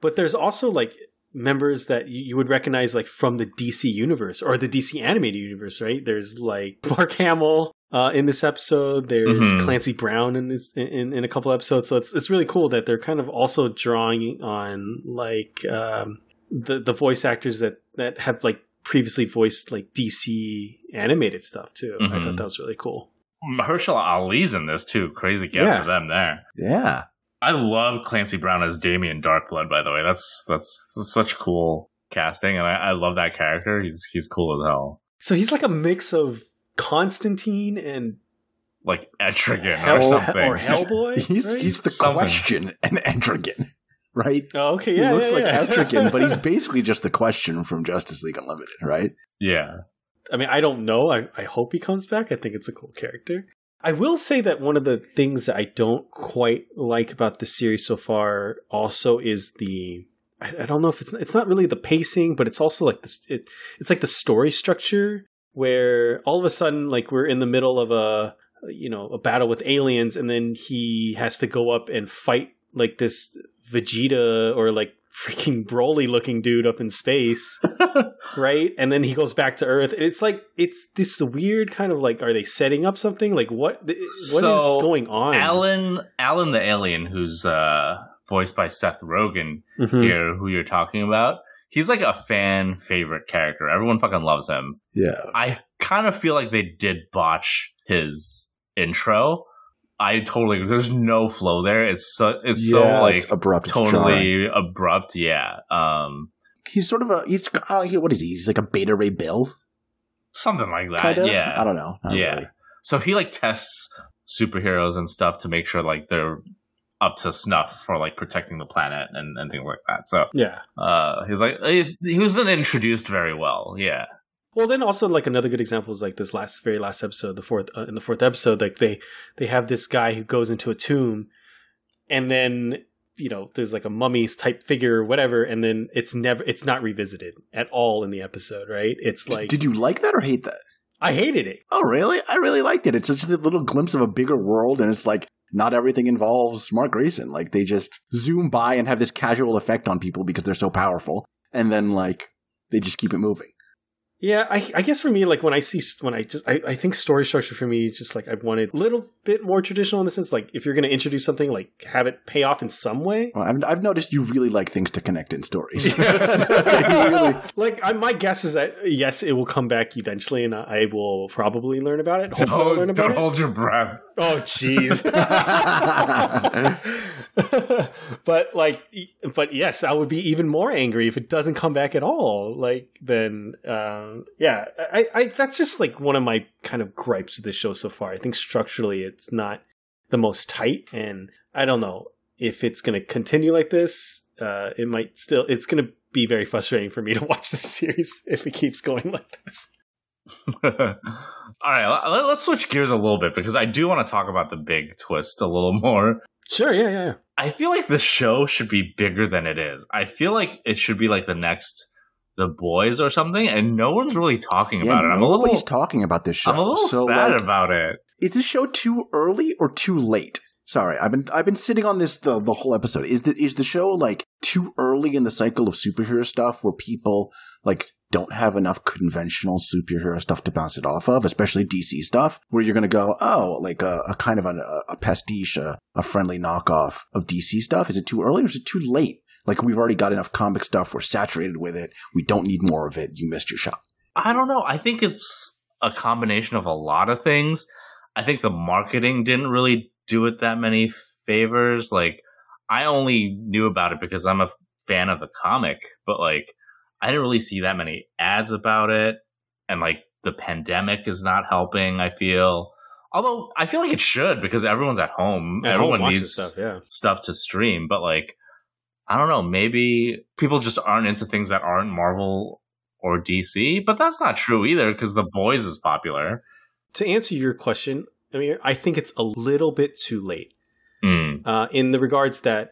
but 0.00 0.16
there's 0.16 0.34
also 0.34 0.70
like 0.70 0.96
members 1.32 1.86
that 1.86 2.08
you, 2.08 2.22
you 2.26 2.36
would 2.36 2.48
recognize 2.48 2.94
like 2.94 3.06
from 3.06 3.36
the 3.36 3.46
dc 3.46 3.84
universe 3.84 4.42
or 4.42 4.58
the 4.58 4.68
dc 4.68 5.00
animated 5.00 5.40
universe 5.40 5.80
right 5.80 6.04
there's 6.04 6.38
like 6.38 6.78
mark 6.96 7.12
hamill 7.12 7.72
uh, 7.92 8.10
in 8.14 8.26
this 8.26 8.44
episode, 8.44 9.08
there's 9.08 9.52
Mhm. 9.52 9.64
Clancy 9.64 9.92
Brown 9.92 10.36
in 10.36 10.48
this 10.48 10.72
in, 10.74 11.12
in 11.12 11.24
a 11.24 11.28
couple 11.28 11.52
episodes, 11.52 11.88
so 11.88 11.96
it's 11.96 12.14
it's 12.14 12.30
really 12.30 12.44
cool 12.44 12.68
that 12.70 12.86
they're 12.86 12.98
kind 12.98 13.20
of 13.20 13.28
also 13.28 13.68
drawing 13.68 14.40
on 14.42 15.02
like 15.04 15.64
um, 15.66 16.18
the 16.50 16.78
the 16.80 16.92
voice 16.92 17.24
actors 17.24 17.58
that 17.60 17.78
that 17.96 18.18
have 18.18 18.44
like 18.44 18.60
previously 18.84 19.24
voiced 19.24 19.70
like 19.72 19.88
DC 19.94 20.78
animated 20.94 21.42
stuff 21.44 21.72
too. 21.74 21.96
I 22.00 22.04
Mhm. 22.04 22.24
thought 22.24 22.36
that 22.36 22.44
was 22.44 22.58
really 22.58 22.76
cool. 22.76 23.10
Mahershala 23.58 24.04
Ali's 24.04 24.54
in 24.54 24.66
this 24.66 24.84
too. 24.84 25.10
Crazy 25.14 25.48
get 25.48 25.62
Yeah. 25.62 25.80
for 25.80 25.86
them 25.86 26.08
there. 26.08 26.40
Yeah. 26.56 27.04
I 27.42 27.52
love 27.52 28.04
Clancy 28.04 28.36
Brown 28.36 28.62
as 28.62 28.76
Damien 28.76 29.22
Darkblood. 29.22 29.70
By 29.70 29.82
the 29.82 29.90
way, 29.90 30.02
that's 30.04 30.44
that's, 30.46 30.78
that's 30.94 31.12
such 31.12 31.38
cool 31.38 31.90
casting, 32.10 32.58
and 32.58 32.66
I, 32.66 32.90
I 32.90 32.92
love 32.92 33.14
that 33.16 33.34
character. 33.34 33.80
He's 33.80 34.04
he's 34.12 34.28
cool 34.28 34.60
as 34.62 34.68
hell. 34.68 35.00
So 35.20 35.34
he's 35.34 35.50
like 35.52 35.62
a 35.62 35.68
mix 35.68 36.12
of 36.12 36.42
Constantine 36.80 37.78
and 37.78 38.16
Like 38.84 39.10
Etrigan 39.20 39.76
Hell, 39.76 39.96
or 39.96 40.02
something. 40.02 40.36
or 40.36 40.56
Hellboy. 40.58 41.18
He's 41.26 41.46
right? 41.46 41.60
he's 41.60 41.80
the 41.80 41.90
Something. 41.90 42.14
question 42.14 42.74
and 42.82 42.98
Etrigan, 42.98 43.66
right? 44.14 44.46
oh, 44.54 44.74
okay, 44.74 44.94
he 44.96 45.00
looks 45.02 45.28
yeah, 45.28 45.32
like 45.34 45.44
yeah. 45.44 45.66
Etrigan, 45.66 46.10
but 46.10 46.22
he's 46.22 46.36
basically 46.52 46.82
just 46.82 47.02
the 47.02 47.10
question 47.10 47.64
from 47.64 47.84
Justice 47.84 48.22
League 48.22 48.38
Unlimited, 48.38 48.74
right? 48.82 49.12
yeah. 49.38 49.78
I 50.32 50.36
mean, 50.36 50.48
I 50.48 50.60
don't 50.60 50.84
know. 50.84 51.10
I, 51.10 51.26
I 51.36 51.42
hope 51.42 51.72
he 51.72 51.80
comes 51.80 52.06
back. 52.06 52.30
I 52.30 52.36
think 52.36 52.54
it's 52.54 52.68
a 52.68 52.72
cool 52.72 52.92
character. 52.96 53.46
I 53.82 53.90
will 53.92 54.16
say 54.16 54.40
that 54.42 54.60
one 54.60 54.76
of 54.76 54.84
the 54.84 55.02
things 55.16 55.46
that 55.46 55.56
I 55.56 55.64
don't 55.64 56.08
quite 56.10 56.66
like 56.76 57.10
about 57.12 57.38
the 57.40 57.46
series 57.46 57.84
so 57.86 57.96
far 57.96 58.56
also 58.70 59.18
is 59.18 59.54
the 59.58 60.06
I, 60.40 60.48
I 60.60 60.66
don't 60.66 60.82
know 60.82 60.88
if 60.88 61.00
it's 61.00 61.14
it's 61.14 61.34
not 61.34 61.48
really 61.48 61.66
the 61.66 61.74
pacing, 61.74 62.36
but 62.36 62.46
it's 62.46 62.60
also 62.60 62.84
like 62.84 63.02
this 63.02 63.24
it, 63.28 63.48
it's 63.80 63.90
like 63.90 64.00
the 64.02 64.06
story 64.06 64.50
structure 64.52 65.26
where 65.52 66.20
all 66.24 66.38
of 66.38 66.44
a 66.44 66.50
sudden 66.50 66.88
like 66.88 67.10
we're 67.12 67.26
in 67.26 67.40
the 67.40 67.46
middle 67.46 67.78
of 67.80 67.90
a 67.90 68.34
you 68.68 68.90
know 68.90 69.06
a 69.08 69.18
battle 69.18 69.48
with 69.48 69.62
aliens 69.64 70.16
and 70.16 70.28
then 70.28 70.54
he 70.54 71.14
has 71.18 71.38
to 71.38 71.46
go 71.46 71.70
up 71.70 71.88
and 71.88 72.10
fight 72.10 72.50
like 72.74 72.98
this 72.98 73.36
Vegeta 73.70 74.54
or 74.56 74.70
like 74.72 74.94
freaking 75.26 75.64
Broly 75.64 76.08
looking 76.08 76.40
dude 76.40 76.66
up 76.66 76.80
in 76.80 76.88
space 76.88 77.60
right? 78.36 78.72
And 78.78 78.92
then 78.92 79.02
he 79.02 79.12
goes 79.14 79.34
back 79.34 79.56
to 79.58 79.66
Earth. 79.66 79.92
And 79.92 80.02
it's 80.02 80.22
like 80.22 80.42
it's 80.56 80.86
this 80.94 81.20
weird 81.20 81.72
kind 81.72 81.90
of 81.90 81.98
like, 82.00 82.22
are 82.22 82.32
they 82.32 82.44
setting 82.44 82.86
up 82.86 82.96
something? 82.96 83.34
Like 83.34 83.50
what? 83.50 83.82
What 83.82 83.96
is 83.96 84.38
So, 84.40 84.80
going 84.80 85.08
on? 85.08 85.34
Alan 85.34 86.00
Alan 86.18 86.52
the 86.52 86.60
alien, 86.62 87.06
who's 87.06 87.44
uh, 87.44 87.96
voiced 88.28 88.54
by 88.54 88.68
Seth 88.68 89.00
Rogen 89.00 89.62
Mhm. 89.80 90.02
here, 90.04 90.36
who 90.36 90.48
you're 90.48 90.62
talking 90.62 91.02
about. 91.02 91.40
He's 91.70 91.88
like 91.88 92.02
a 92.02 92.12
fan 92.12 92.76
favorite 92.78 93.26
character. 93.26 93.68
Everyone 93.68 93.98
fucking 93.98 94.22
loves 94.22 94.48
him. 94.48 94.80
Yeah. 94.92 95.22
I 95.34 95.58
kind 95.78 96.06
of 96.06 96.16
feel 96.16 96.34
like 96.34 96.50
they 96.50 96.62
did 96.78 96.98
botch 97.12 97.72
his 97.86 98.52
intro. 98.76 99.44
I 99.98 100.20
totally 100.20 100.66
there's 100.66 100.92
no 100.92 101.28
flow 101.28 101.62
there. 101.62 101.88
It's 101.88 102.14
so 102.14 102.34
it's 102.44 102.68
so 102.70 102.80
like 102.80 103.16
it's 103.16 103.30
abrupt. 103.30 103.66
It's 103.66 103.74
totally 103.74 104.46
abrupt. 104.46 105.16
Yeah. 105.16 105.60
Um 105.70 106.30
He's 106.68 106.88
sort 106.88 107.02
of 107.02 107.10
a 107.10 107.24
he's 107.26 107.48
uh, 107.68 107.82
he- 107.82 107.96
what 107.96 108.12
is 108.12 108.20
he? 108.20 108.28
He's 108.28 108.46
like 108.46 108.58
a 108.58 108.62
Beta 108.62 108.94
Ray 108.94 109.10
Bill, 109.10 109.52
something 110.32 110.70
like 110.70 110.88
that. 110.90 111.00
kind 111.00 111.18
of. 111.18 111.26
Yeah. 111.26 111.52
I 111.56 111.64
don't 111.64 111.74
know. 111.76 111.96
Not 112.04 112.14
yeah. 112.14 112.34
really. 112.34 112.48
So 112.82 112.98
he 112.98 113.14
like 113.14 113.32
tests 113.32 113.88
superheroes 114.28 114.96
and 114.96 115.08
stuff 115.10 115.38
to 115.38 115.48
make 115.48 115.66
sure 115.66 115.82
like 115.82 116.08
they're 116.08 116.38
up 117.00 117.16
to 117.16 117.32
snuff 117.32 117.82
for 117.86 117.96
like 117.96 118.16
protecting 118.16 118.58
the 118.58 118.66
planet 118.66 119.08
and, 119.12 119.36
and 119.38 119.50
things 119.50 119.64
like 119.64 119.78
that. 119.88 120.08
So 120.08 120.26
Yeah. 120.34 120.58
uh 120.76 121.24
he's 121.26 121.40
like 121.40 121.54
he, 121.64 121.96
he 122.04 122.18
wasn't 122.18 122.48
introduced 122.50 123.08
very 123.08 123.34
well. 123.34 123.74
Yeah. 123.78 124.06
Well, 124.54 124.66
then 124.66 124.82
also 124.82 125.08
like 125.08 125.28
another 125.28 125.48
good 125.48 125.60
example 125.60 125.92
is 125.92 126.02
like 126.02 126.16
this 126.16 126.34
last, 126.34 126.64
very 126.64 126.78
last 126.80 127.04
episode, 127.04 127.36
the 127.36 127.42
fourth 127.42 127.68
uh, 127.76 127.82
in 127.82 127.94
the 127.94 128.00
fourth 128.00 128.20
episode, 128.22 128.60
like 128.60 128.78
they 128.78 128.98
they 129.36 129.46
have 129.46 129.68
this 129.68 129.86
guy 129.86 130.12
who 130.14 130.24
goes 130.24 130.50
into 130.50 130.70
a 130.70 130.74
tomb, 130.74 131.28
and 132.08 132.30
then 132.30 132.84
you 133.16 133.28
know 133.28 133.50
there's 133.54 133.72
like 133.72 133.84
a 133.84 133.90
mummy's 133.90 134.34
type 134.34 134.62
figure 134.62 134.96
or 134.96 135.04
whatever, 135.04 135.44
and 135.44 135.62
then 135.62 135.86
it's 135.94 136.14
never 136.16 136.42
it's 136.44 136.64
not 136.64 136.82
revisited 136.82 137.34
at 137.52 137.68
all 137.70 138.02
in 138.02 138.10
the 138.10 138.22
episode, 138.22 138.68
right? 138.68 138.96
It's 138.98 139.28
like 139.28 139.48
Did 139.48 139.62
you 139.62 139.72
like 139.72 140.02
that 140.02 140.14
or 140.14 140.20
hate 140.20 140.42
that? 140.42 140.58
I 141.00 141.12
hated 141.12 141.46
it. 141.46 141.60
Oh, 141.70 141.82
really? 141.82 142.20
I 142.28 142.34
really 142.36 142.60
liked 142.60 142.86
it. 142.86 142.94
It's 142.96 143.08
just 143.08 143.30
a 143.30 143.36
little 143.36 143.62
glimpse 143.62 143.94
of 143.94 144.00
a 144.00 144.06
bigger 144.06 144.36
world, 144.36 144.80
and 144.80 144.90
it's 144.90 145.06
like 145.06 145.28
not 145.52 145.72
everything 145.74 146.06
involves 146.06 146.72
Mark 146.72 146.92
Grayson. 146.92 147.30
Like 147.30 147.52
they 147.52 147.64
just 147.64 148.00
zoom 148.12 148.50
by 148.50 148.74
and 148.74 148.88
have 148.88 148.98
this 148.98 149.10
casual 149.10 149.56
effect 149.56 149.88
on 149.88 149.98
people 149.98 150.24
because 150.24 150.44
they're 150.44 150.54
so 150.54 150.70
powerful, 150.70 151.24
and 151.52 151.72
then 151.72 151.92
like 151.92 152.28
they 152.70 152.80
just 152.80 152.98
keep 152.98 153.12
it 153.12 153.18
moving. 153.18 153.50
Yeah, 154.22 154.46
I, 154.50 154.70
I 154.74 154.82
guess 154.82 155.00
for 155.00 155.08
me, 155.10 155.24
like 155.24 155.42
when 155.42 155.54
I 155.54 155.60
see 155.60 155.80
when 156.04 156.12
I 156.12 156.20
just 156.22 156.46
I, 156.46 156.60
I 156.66 156.74
think 156.74 156.94
story 156.94 157.24
structure 157.24 157.54
for 157.54 157.66
me 157.66 157.86
is 157.86 157.96
just 157.96 158.14
like 158.14 158.28
I 158.28 158.34
wanted 158.34 158.74
a 158.74 158.76
little 158.76 159.06
bit 159.24 159.42
more 159.42 159.62
traditional 159.62 159.98
in 160.02 160.04
the 160.04 160.10
sense 160.10 160.30
like 160.30 160.50
if 160.52 160.66
you're 160.66 160.74
going 160.74 160.84
to 160.84 160.90
introduce 160.90 161.24
something, 161.24 161.50
like 161.50 161.70
have 161.86 162.06
it 162.06 162.26
pay 162.26 162.42
off 162.42 162.60
in 162.60 162.68
some 162.68 163.00
way. 163.00 163.32
Well, 163.34 163.44
I've, 163.44 163.64
I've 163.64 163.82
noticed 163.82 164.12
you 164.12 164.20
really 164.22 164.50
like 164.50 164.70
things 164.70 164.90
to 164.92 165.00
connect 165.00 165.32
in 165.32 165.42
stories. 165.42 165.86
Yes. 165.98 166.44
Really- 167.10 167.34
like 167.56 167.80
I, 167.82 167.92
my 167.94 168.12
guess 168.12 168.44
is 168.44 168.52
that 168.52 168.76
yes, 168.84 169.22
it 169.22 169.32
will 169.32 169.46
come 169.46 169.68
back 169.68 169.96
eventually, 169.96 170.44
and 170.44 170.54
I 170.54 170.84
will 170.92 171.28
probably 171.28 171.80
learn 171.80 172.00
about 172.00 172.20
it. 172.20 172.36
Hopefully, 172.36 172.50
I'll 172.50 172.58
Don't, 172.68 172.78
learn 172.78 172.90
about 172.90 173.02
don't 173.02 173.12
it. 173.12 173.16
hold 173.18 173.38
your 173.38 173.48
breath. 173.48 174.00
Oh, 174.18 174.36
jeez. 174.42 175.02
but 178.24 178.54
like, 178.54 178.82
but 179.34 179.54
yes, 179.54 179.84
I 179.84 179.92
would 179.92 180.08
be 180.08 180.30
even 180.30 180.48
more 180.48 180.70
angry 180.70 181.08
if 181.08 181.16
it 181.16 181.28
doesn't 181.28 181.54
come 181.54 181.72
back 181.72 181.94
at 181.94 182.02
all. 182.02 182.56
Like, 182.58 182.98
then, 183.00 183.54
um, 183.66 184.09
yeah, 184.38 184.66
I, 184.92 185.06
I, 185.14 185.24
that's 185.36 185.56
just 185.56 185.80
like 185.80 186.00
one 186.00 186.16
of 186.16 186.22
my 186.22 186.46
kind 186.62 186.82
of 186.82 186.94
gripes 186.94 187.36
with 187.36 187.44
the 187.44 187.52
show 187.52 187.72
so 187.72 187.88
far. 187.88 188.12
I 188.12 188.18
think 188.18 188.34
structurally, 188.34 189.02
it's 189.02 189.32
not 189.32 189.62
the 190.10 190.18
most 190.18 190.48
tight, 190.48 190.88
and 190.92 191.30
I 191.54 191.64
don't 191.64 191.80
know 191.80 192.06
if 192.38 192.64
it's 192.64 192.80
going 192.80 192.98
to 192.98 193.04
continue 193.04 193.52
like 193.52 193.70
this. 193.70 194.26
Uh, 194.40 194.70
it 194.76 194.88
might 194.88 195.18
still. 195.18 195.44
It's 195.48 195.66
going 195.66 195.84
to 195.84 195.92
be 196.12 196.26
very 196.26 196.44
frustrating 196.44 196.90
for 196.90 197.02
me 197.02 197.14
to 197.18 197.24
watch 197.24 197.50
this 197.50 197.62
series 197.62 198.22
if 198.26 198.46
it 198.46 198.54
keeps 198.54 198.80
going 198.80 199.10
like 199.10 199.38
this. 199.44 199.68
All 200.64 201.72
right, 201.72 202.08
let, 202.08 202.26
let's 202.26 202.44
switch 202.44 202.68
gears 202.68 202.90
a 202.90 202.96
little 202.96 203.18
bit 203.18 203.34
because 203.34 203.56
I 203.56 203.64
do 203.64 203.88
want 203.88 204.06
to 204.06 204.10
talk 204.10 204.28
about 204.28 204.50
the 204.50 204.56
big 204.56 204.96
twist 204.98 205.40
a 205.40 205.46
little 205.46 205.78
more. 205.80 206.20
Sure. 206.48 206.72
Yeah. 206.72 206.82
Yeah. 206.82 207.04
Yeah. 207.04 207.12
I 207.36 207.50
feel 207.50 207.70
like 207.70 207.88
the 207.88 207.98
show 207.98 208.46
should 208.46 208.68
be 208.68 208.92
bigger 208.96 209.28
than 209.28 209.46
it 209.46 209.58
is. 209.58 209.86
I 209.92 210.04
feel 210.04 210.32
like 210.32 210.60
it 210.64 210.78
should 210.78 210.98
be 210.98 211.08
like 211.08 211.26
the 211.26 211.34
next 211.34 211.86
The 212.40 212.48
Boys 212.48 213.00
or 213.00 213.10
something, 213.10 213.48
and 213.48 213.76
no 213.76 213.92
one's 213.94 214.16
really 214.16 214.38
talking 214.38 214.80
yeah, 214.80 214.92
about 214.92 215.04
it. 215.04 215.08
I'm 215.08 215.22
a 215.22 215.26
little, 215.26 215.38
nobody's 215.38 215.62
talking 215.62 216.02
about 216.02 216.24
this 216.24 216.36
show. 216.36 216.50
I'm 216.50 216.58
a 216.58 216.62
little 216.62 216.88
so, 216.88 217.06
sad 217.06 217.32
like, 217.32 217.40
about 217.40 217.70
it. 217.70 217.96
is 218.20 218.32
this 218.34 218.44
show 218.44 218.66
too 218.66 219.04
early 219.12 219.54
or 219.60 219.70
too 219.70 219.98
late? 219.98 220.40
Sorry, 220.64 220.96
I've 220.98 221.10
been 221.10 221.26
I've 221.32 221.44
been 221.44 221.56
sitting 221.56 221.84
on 221.84 221.98
this 221.98 222.16
the, 222.16 222.40
the 222.40 222.52
whole 222.52 222.74
episode. 222.74 223.04
Is 223.04 223.22
the 223.22 223.32
is 223.32 223.56
the 223.56 223.64
show 223.64 223.88
like 223.88 224.24
too 224.40 224.72
early 224.78 225.16
in 225.16 225.24
the 225.24 225.30
cycle 225.30 225.68
of 225.68 225.74
superhero 225.74 226.24
stuff 226.24 226.62
where 226.62 226.72
people 226.72 227.32
like 227.64 227.88
don't 228.10 228.32
have 228.32 228.56
enough 228.56 228.84
conventional 228.84 229.60
superhero 229.60 230.20
stuff 230.20 230.42
to 230.44 230.50
bounce 230.50 230.76
it 230.76 230.84
off 230.84 231.08
of, 231.08 231.24
especially 231.24 231.64
DC 231.64 232.02
stuff, 232.02 232.40
where 232.48 232.62
you're 232.62 232.74
going 232.74 232.82
to 232.82 232.88
go, 232.88 233.16
oh, 233.20 233.58
like 233.60 233.82
a, 233.82 234.02
a 234.08 234.14
kind 234.14 234.38
of 234.38 234.46
a, 234.46 234.54
a 234.88 234.96
pastiche, 234.96 235.56
a, 235.56 235.78
a 235.94 236.02
friendly 236.02 236.38
knockoff 236.38 237.02
of 237.14 237.26
DC 237.26 237.60
stuff. 237.60 237.88
Is 237.88 237.96
it 237.96 238.06
too 238.06 238.22
early 238.22 238.42
or 238.42 238.46
is 238.46 238.56
it 238.56 238.66
too 238.66 238.80
late? 238.82 239.20
Like 239.46 239.62
we've 239.62 239.78
already 239.78 239.94
got 239.94 240.12
enough 240.12 240.32
comic 240.32 240.64
stuff. 240.64 240.92
We're 240.92 241.00
saturated 241.00 241.56
with 241.56 241.76
it. 241.76 241.92
We 242.14 242.24
don't 242.24 242.46
need 242.46 242.62
more 242.62 242.86
of 242.86 242.98
it. 242.98 243.12
You 243.14 243.30
missed 243.30 243.50
your 243.50 243.58
shot. 243.58 243.80
I 244.16 244.32
don't 244.32 244.48
know. 244.48 244.64
I 244.66 244.76
think 244.76 245.02
it's 245.02 245.58
a 245.80 245.90
combination 245.90 246.56
of 246.56 246.66
a 246.66 246.74
lot 246.74 247.08
of 247.08 247.22
things. 247.22 247.66
I 248.16 248.22
think 248.22 248.40
the 248.40 248.50
marketing 248.50 249.24
didn't 249.24 249.48
really 249.48 249.92
do 250.08 250.26
it 250.26 250.40
that 250.40 250.58
many 250.58 250.92
favors. 251.26 251.90
Like, 251.92 252.20
I 252.68 252.84
only 252.84 253.36
knew 253.40 253.66
about 253.66 253.92
it 253.92 253.98
because 254.00 254.26
I'm 254.26 254.40
a 254.40 254.50
fan 254.88 255.08
of 255.08 255.20
the 255.20 255.28
comic, 255.42 255.78
but 256.06 256.18
like, 256.18 256.46
I 257.00 257.06
didn't 257.06 257.22
really 257.22 257.40
see 257.40 257.60
that 257.60 257.76
many 257.76 258.06
ads 258.18 258.52
about 258.52 258.90
it. 258.90 259.16
And 259.68 259.80
like, 259.80 260.04
the 260.22 260.32
pandemic 260.32 261.08
is 261.08 261.22
not 261.22 261.44
helping, 261.48 262.00
I 262.00 262.10
feel. 262.10 262.72
Although 263.12 263.50
I 263.56 263.66
feel 263.66 263.80
like 263.80 263.92
it 263.92 264.00
should 264.00 264.40
because 264.40 264.64
everyone's 264.64 264.98
at 264.98 265.10
home. 265.10 265.62
Everyone 265.64 266.02
needs 266.12 266.32
stuff. 266.32 266.52
Yeah. 266.56 266.80
stuff 266.84 267.22
to 267.22 267.34
stream, 267.34 267.86
but 267.88 268.02
like 268.02 268.36
I 269.08 269.18
don't 269.18 269.28
know, 269.28 269.42
maybe 269.42 270.24
people 270.38 270.60
just 270.60 270.78
aren't 270.78 271.08
into 271.08 271.26
things 271.26 271.48
that 271.48 271.62
aren't 271.62 271.90
Marvel 271.90 272.62
or 273.00 273.20
DC, 273.20 273.84
but 273.84 273.98
that's 273.98 274.20
not 274.20 274.36
true 274.36 274.64
either 274.64 274.92
because 274.92 275.14
The 275.14 275.28
Boys 275.32 275.64
is 275.64 275.78
popular. 275.78 276.44
to 276.92 277.06
answer 277.06 277.34
your 277.34 277.54
question, 277.54 278.06
I 278.32 278.38
mean, 278.38 278.58
I 278.62 278.74
think 278.74 278.96
it's 278.96 279.12
a 279.16 279.24
little 279.24 279.72
bit 279.72 279.98
too 279.98 280.20
late. 280.20 280.54
Mm. 281.02 281.44
Uh, 281.44 281.66
in 281.72 281.90
the 281.90 281.98
regards 281.98 282.42
that, 282.42 282.70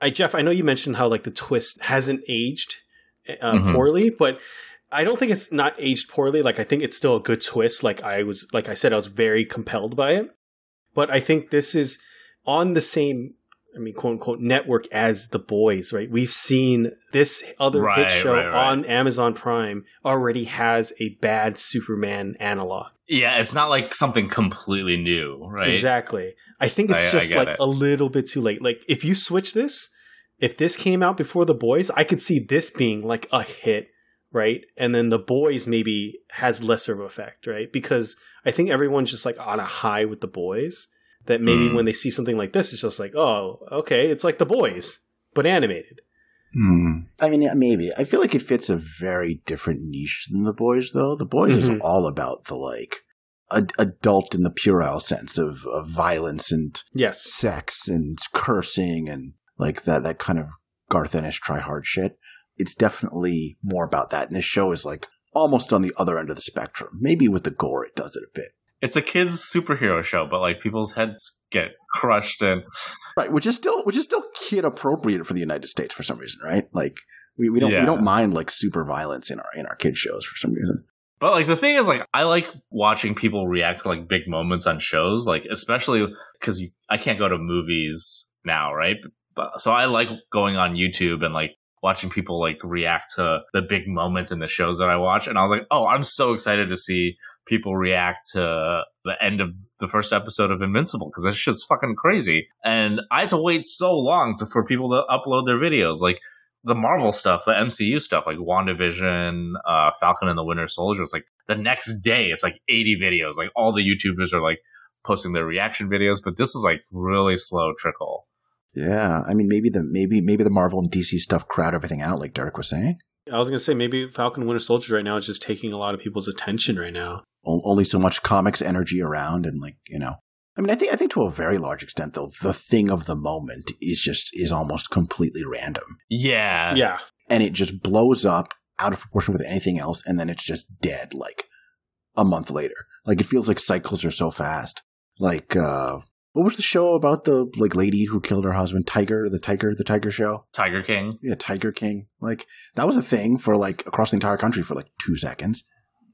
I 0.00 0.10
Jeff, 0.10 0.34
I 0.34 0.42
know 0.42 0.50
you 0.50 0.64
mentioned 0.64 0.96
how 0.96 1.06
like 1.06 1.22
the 1.22 1.30
twist 1.30 1.80
hasn't 1.82 2.22
aged 2.28 2.76
uh, 3.40 3.52
Mhm. 3.52 3.72
poorly, 3.74 4.10
but 4.10 4.38
I 4.90 5.04
don't 5.04 5.18
think 5.18 5.30
it's 5.32 5.52
not 5.52 5.74
aged 5.78 6.08
poorly. 6.08 6.42
Like 6.42 6.58
I 6.58 6.64
think 6.64 6.82
it's 6.82 6.96
still 6.96 7.16
a 7.16 7.20
good 7.20 7.42
twist. 7.42 7.82
Like 7.82 8.02
I 8.02 8.22
was, 8.22 8.46
like 8.52 8.68
I 8.68 8.74
said, 8.74 8.92
I 8.92 8.96
was 8.96 9.06
very 9.08 9.44
compelled 9.44 9.96
by 9.96 10.12
it. 10.12 10.30
But 10.94 11.10
I 11.10 11.20
think 11.20 11.50
this 11.50 11.74
is 11.74 11.98
on 12.46 12.72
the 12.72 12.80
same, 12.80 13.34
I 13.76 13.78
mean, 13.80 13.92
quote 13.94 14.12
unquote, 14.14 14.40
network 14.40 14.86
as 14.90 15.28
The 15.28 15.38
Boys. 15.38 15.92
Right? 15.92 16.10
We've 16.10 16.30
seen 16.30 16.92
this 17.12 17.44
other 17.60 17.82
Right, 17.82 17.98
hit 17.98 18.22
show 18.22 18.32
right, 18.32 18.46
right. 18.46 18.66
on 18.68 18.84
Amazon 18.86 19.34
Prime 19.34 19.84
already 20.04 20.44
has 20.44 20.92
a 20.98 21.10
bad 21.20 21.58
Superman 21.58 22.34
analog. 22.40 22.86
Yeah, 23.06 23.38
it's 23.38 23.54
not 23.54 23.68
like 23.68 23.92
something 23.94 24.28
completely 24.28 24.96
new, 24.96 25.38
right? 25.46 25.68
Exactly. 25.70 26.34
I 26.60 26.68
think 26.68 26.90
it's 26.90 27.04
I- 27.04 27.08
I 27.08 27.10
just 27.10 27.28
get 27.28 27.36
like 27.38 27.48
it. 27.48 27.56
a 27.60 27.66
little 27.66 28.08
bit 28.08 28.26
too 28.26 28.40
late. 28.40 28.62
Like 28.62 28.84
if 28.88 29.04
you 29.04 29.14
switch 29.14 29.52
this, 29.54 29.90
if 30.38 30.56
this 30.56 30.76
came 30.76 31.02
out 31.02 31.16
before 31.16 31.44
the 31.44 31.54
boys, 31.54 31.90
I 31.90 32.04
could 32.04 32.20
see 32.22 32.38
this 32.38 32.70
being 32.70 33.02
like 33.02 33.26
a 33.32 33.42
hit, 33.42 33.88
right? 34.32 34.60
And 34.76 34.94
then 34.94 35.08
the 35.08 35.18
boys 35.18 35.66
maybe 35.66 36.20
has 36.32 36.62
lesser 36.62 36.92
of 36.94 37.00
effect, 37.00 37.46
right? 37.46 37.72
Because 37.72 38.16
I 38.44 38.50
think 38.52 38.70
everyone's 38.70 39.10
just 39.10 39.26
like 39.26 39.38
on 39.44 39.58
a 39.60 39.64
high 39.64 40.04
with 40.04 40.20
the 40.20 40.26
boys. 40.28 40.88
That 41.26 41.42
maybe 41.42 41.68
Mm. 41.68 41.74
when 41.74 41.84
they 41.84 41.92
see 41.92 42.08
something 42.10 42.38
like 42.38 42.52
this, 42.54 42.72
it's 42.72 42.80
just 42.80 42.98
like, 42.98 43.14
oh, 43.14 43.58
okay, 43.70 44.06
it's 44.06 44.24
like 44.24 44.38
the 44.38 44.46
boys, 44.46 45.00
but 45.34 45.44
animated. 45.44 46.00
Hmm. 46.54 47.00
I 47.20 47.28
mean, 47.28 47.46
maybe. 47.58 47.90
I 47.98 48.04
feel 48.04 48.20
like 48.20 48.34
it 48.34 48.40
fits 48.40 48.70
a 48.70 48.76
very 48.76 49.42
different 49.44 49.80
niche 49.82 50.28
than 50.30 50.44
the 50.44 50.54
boys, 50.54 50.92
though. 50.92 51.14
The 51.16 51.26
boys 51.26 51.58
Mhm. 51.58 51.60
is 51.76 51.80
all 51.82 52.06
about 52.06 52.44
the 52.46 52.54
like 52.54 53.04
ad- 53.50 53.72
adult 53.78 54.34
in 54.34 54.42
the 54.44 54.50
puerile 54.50 55.00
sense 55.00 55.36
of, 55.36 55.66
of 55.66 55.88
violence 55.88 56.50
and 56.50 56.80
Yes. 56.94 57.22
sex 57.30 57.88
and 57.88 58.16
cursing 58.32 59.08
and 59.10 59.34
like 59.58 59.82
that 59.84 60.02
that 60.04 60.18
kind 60.18 60.38
of 60.38 60.46
Garth 60.90 61.14
Ennis 61.14 61.36
try 61.36 61.58
hard 61.60 61.86
shit. 61.86 62.18
It's 62.56 62.74
definitely 62.74 63.58
more 63.62 63.84
about 63.84 64.10
that. 64.10 64.28
And 64.28 64.36
this 64.36 64.44
show 64.44 64.72
is 64.72 64.84
like 64.84 65.06
almost 65.32 65.72
on 65.72 65.82
the 65.82 65.92
other 65.96 66.18
end 66.18 66.30
of 66.30 66.36
the 66.36 66.42
spectrum. 66.42 66.90
Maybe 67.00 67.28
with 67.28 67.44
the 67.44 67.50
gore, 67.50 67.84
it 67.84 67.94
does 67.94 68.16
it 68.16 68.22
a 68.24 68.30
bit. 68.34 68.48
It's 68.80 68.96
a 68.96 69.02
kids 69.02 69.50
superhero 69.52 70.02
show, 70.04 70.26
but 70.30 70.40
like 70.40 70.60
people's 70.60 70.92
heads 70.92 71.38
get 71.50 71.70
crushed 71.92 72.42
and 72.42 72.62
Right, 73.16 73.32
which 73.32 73.46
is 73.46 73.56
still 73.56 73.82
which 73.84 73.96
is 73.96 74.04
still 74.04 74.24
kid 74.48 74.64
appropriate 74.64 75.26
for 75.26 75.34
the 75.34 75.40
United 75.40 75.66
States 75.68 75.92
for 75.92 76.04
some 76.04 76.18
reason, 76.18 76.38
right? 76.44 76.68
Like 76.72 76.98
we, 77.36 77.50
we 77.50 77.58
don't 77.60 77.72
Yeah. 77.72 77.80
we 77.80 77.86
don't 77.86 78.04
mind 78.04 78.34
like 78.34 78.50
super 78.50 78.84
violence 78.84 79.30
in 79.30 79.40
our 79.40 79.50
in 79.56 79.66
our 79.66 79.74
kid 79.74 79.96
shows 79.96 80.24
for 80.24 80.36
some 80.36 80.52
reason. 80.54 80.84
But 81.20 81.32
like 81.32 81.48
the 81.48 81.56
thing 81.56 81.74
is, 81.74 81.88
like 81.88 82.06
I 82.14 82.22
like 82.22 82.46
watching 82.70 83.16
people 83.16 83.48
react 83.48 83.80
to 83.82 83.88
like 83.88 84.06
big 84.08 84.22
moments 84.28 84.66
on 84.66 84.78
shows, 84.78 85.26
like 85.26 85.42
especially 85.50 86.06
because 86.40 86.62
I 86.88 86.96
can't 86.98 87.18
go 87.18 87.28
to 87.28 87.36
movies 87.36 88.28
now, 88.44 88.72
right? 88.72 88.96
But, 89.38 89.60
so 89.60 89.70
I 89.70 89.84
like 89.84 90.10
going 90.32 90.56
on 90.56 90.74
YouTube 90.74 91.24
and 91.24 91.32
like 91.32 91.52
watching 91.82 92.10
people 92.10 92.40
like 92.40 92.58
react 92.64 93.14
to 93.14 93.38
the 93.52 93.62
big 93.62 93.86
moments 93.86 94.32
in 94.32 94.40
the 94.40 94.48
shows 94.48 94.78
that 94.78 94.90
I 94.90 94.96
watch, 94.96 95.28
and 95.28 95.38
I 95.38 95.42
was 95.42 95.50
like, 95.50 95.66
oh, 95.70 95.86
I'm 95.86 96.02
so 96.02 96.32
excited 96.32 96.68
to 96.68 96.76
see 96.76 97.16
people 97.46 97.76
react 97.76 98.30
to 98.32 98.82
the 99.04 99.14
end 99.22 99.40
of 99.40 99.50
the 99.78 99.88
first 99.88 100.12
episode 100.12 100.50
of 100.50 100.60
Invincible 100.60 101.08
because 101.08 101.24
that 101.24 101.34
shit's 101.34 101.64
fucking 101.64 101.94
crazy, 101.96 102.48
and 102.64 103.00
I 103.12 103.20
had 103.20 103.28
to 103.30 103.40
wait 103.40 103.64
so 103.64 103.92
long 103.92 104.34
to, 104.38 104.46
for 104.46 104.64
people 104.64 104.90
to 104.90 105.04
upload 105.08 105.46
their 105.46 105.58
videos, 105.58 106.00
like. 106.00 106.18
the 106.64 106.74
Marvel 106.74 107.12
stuff, 107.12 107.44
the 107.46 107.52
MCU 107.52 108.02
stuff, 108.02 108.24
like 108.26 108.36
WandaVision, 108.36 109.52
uh, 109.64 109.90
Falcon 110.00 110.28
and 110.28 110.36
the 110.36 110.44
Winter 110.44 110.66
Soldier, 110.66 111.04
it's 111.04 111.12
like 111.12 111.24
the 111.46 111.54
next 111.54 112.00
day, 112.00 112.26
it's 112.26 112.42
like 112.42 112.60
80 112.68 112.98
videos. 113.00 113.36
Like 113.38 113.50
all 113.54 113.72
the 113.72 113.86
YouTubers 113.88 114.34
are 114.34 114.42
like 114.42 114.58
posting 115.04 115.32
their 115.32 115.46
reaction 115.46 115.88
videos, 115.88 116.18
but 116.22 116.36
this 116.36 116.48
is 116.56 116.62
like 116.64 116.82
really 116.90 117.36
slow 117.36 117.72
trickle. 117.78 118.26
Yeah, 118.78 119.22
I 119.28 119.34
mean, 119.34 119.48
maybe 119.48 119.70
the 119.70 119.82
maybe 119.82 120.20
maybe 120.20 120.44
the 120.44 120.50
Marvel 120.50 120.80
and 120.80 120.90
DC 120.90 121.18
stuff 121.18 121.48
crowd 121.48 121.74
everything 121.74 122.02
out, 122.02 122.20
like 122.20 122.34
Derek 122.34 122.56
was 122.56 122.68
saying. 122.68 122.98
I 123.32 123.38
was 123.38 123.48
gonna 123.48 123.58
say 123.58 123.74
maybe 123.74 124.08
Falcon 124.10 124.46
Winter 124.46 124.60
Soldier 124.60 124.94
right 124.94 125.04
now 125.04 125.16
is 125.16 125.26
just 125.26 125.42
taking 125.42 125.72
a 125.72 125.78
lot 125.78 125.94
of 125.94 126.00
people's 126.00 126.28
attention 126.28 126.78
right 126.78 126.92
now. 126.92 127.22
O- 127.46 127.62
only 127.64 127.84
so 127.84 127.98
much 127.98 128.22
comics 128.22 128.62
energy 128.62 129.02
around, 129.02 129.46
and 129.46 129.60
like 129.60 129.76
you 129.88 129.98
know, 129.98 130.14
I 130.56 130.60
mean, 130.60 130.70
I 130.70 130.74
think 130.74 130.92
I 130.92 130.96
think 130.96 131.12
to 131.12 131.22
a 131.22 131.30
very 131.30 131.58
large 131.58 131.82
extent, 131.82 132.14
though, 132.14 132.30
the 132.42 132.54
thing 132.54 132.90
of 132.90 133.06
the 133.06 133.14
moment 133.14 133.72
is 133.80 134.00
just 134.00 134.30
is 134.32 134.52
almost 134.52 134.90
completely 134.90 135.42
random, 135.44 135.84
Yeah. 136.08 136.74
Yeah, 136.74 136.98
and 137.28 137.42
it 137.42 137.52
just 137.52 137.82
blows 137.82 138.24
up 138.24 138.54
out 138.78 138.92
of 138.92 139.00
proportion 139.00 139.32
with 139.32 139.42
anything 139.42 139.78
else, 139.78 140.02
and 140.06 140.18
then 140.18 140.30
it's 140.30 140.44
just 140.44 140.66
dead 140.80 141.14
like 141.14 141.44
a 142.16 142.24
month 142.24 142.50
later. 142.50 142.86
Like 143.04 143.20
it 143.20 143.26
feels 143.26 143.48
like 143.48 143.58
cycles 143.58 144.04
are 144.04 144.10
so 144.10 144.30
fast. 144.30 144.82
Like 145.18 145.56
uh 145.56 145.98
what 146.38 146.44
was 146.44 146.56
the 146.56 146.62
show 146.62 146.94
about 146.94 147.24
the 147.24 147.50
like 147.56 147.74
lady 147.74 148.04
who 148.04 148.20
killed 148.20 148.44
her 148.44 148.52
husband, 148.52 148.86
Tiger, 148.86 149.28
the 149.28 149.40
Tiger, 149.40 149.74
the 149.74 149.82
Tiger 149.82 150.12
show? 150.12 150.44
Tiger 150.52 150.84
King. 150.84 151.18
Yeah, 151.20 151.34
Tiger 151.36 151.72
King. 151.72 152.06
Like 152.20 152.46
that 152.76 152.86
was 152.86 152.96
a 152.96 153.02
thing 153.02 153.38
for 153.38 153.56
like 153.56 153.84
across 153.86 154.12
the 154.12 154.16
entire 154.16 154.36
country 154.36 154.62
for 154.62 154.76
like 154.76 154.86
two 155.04 155.16
seconds, 155.16 155.64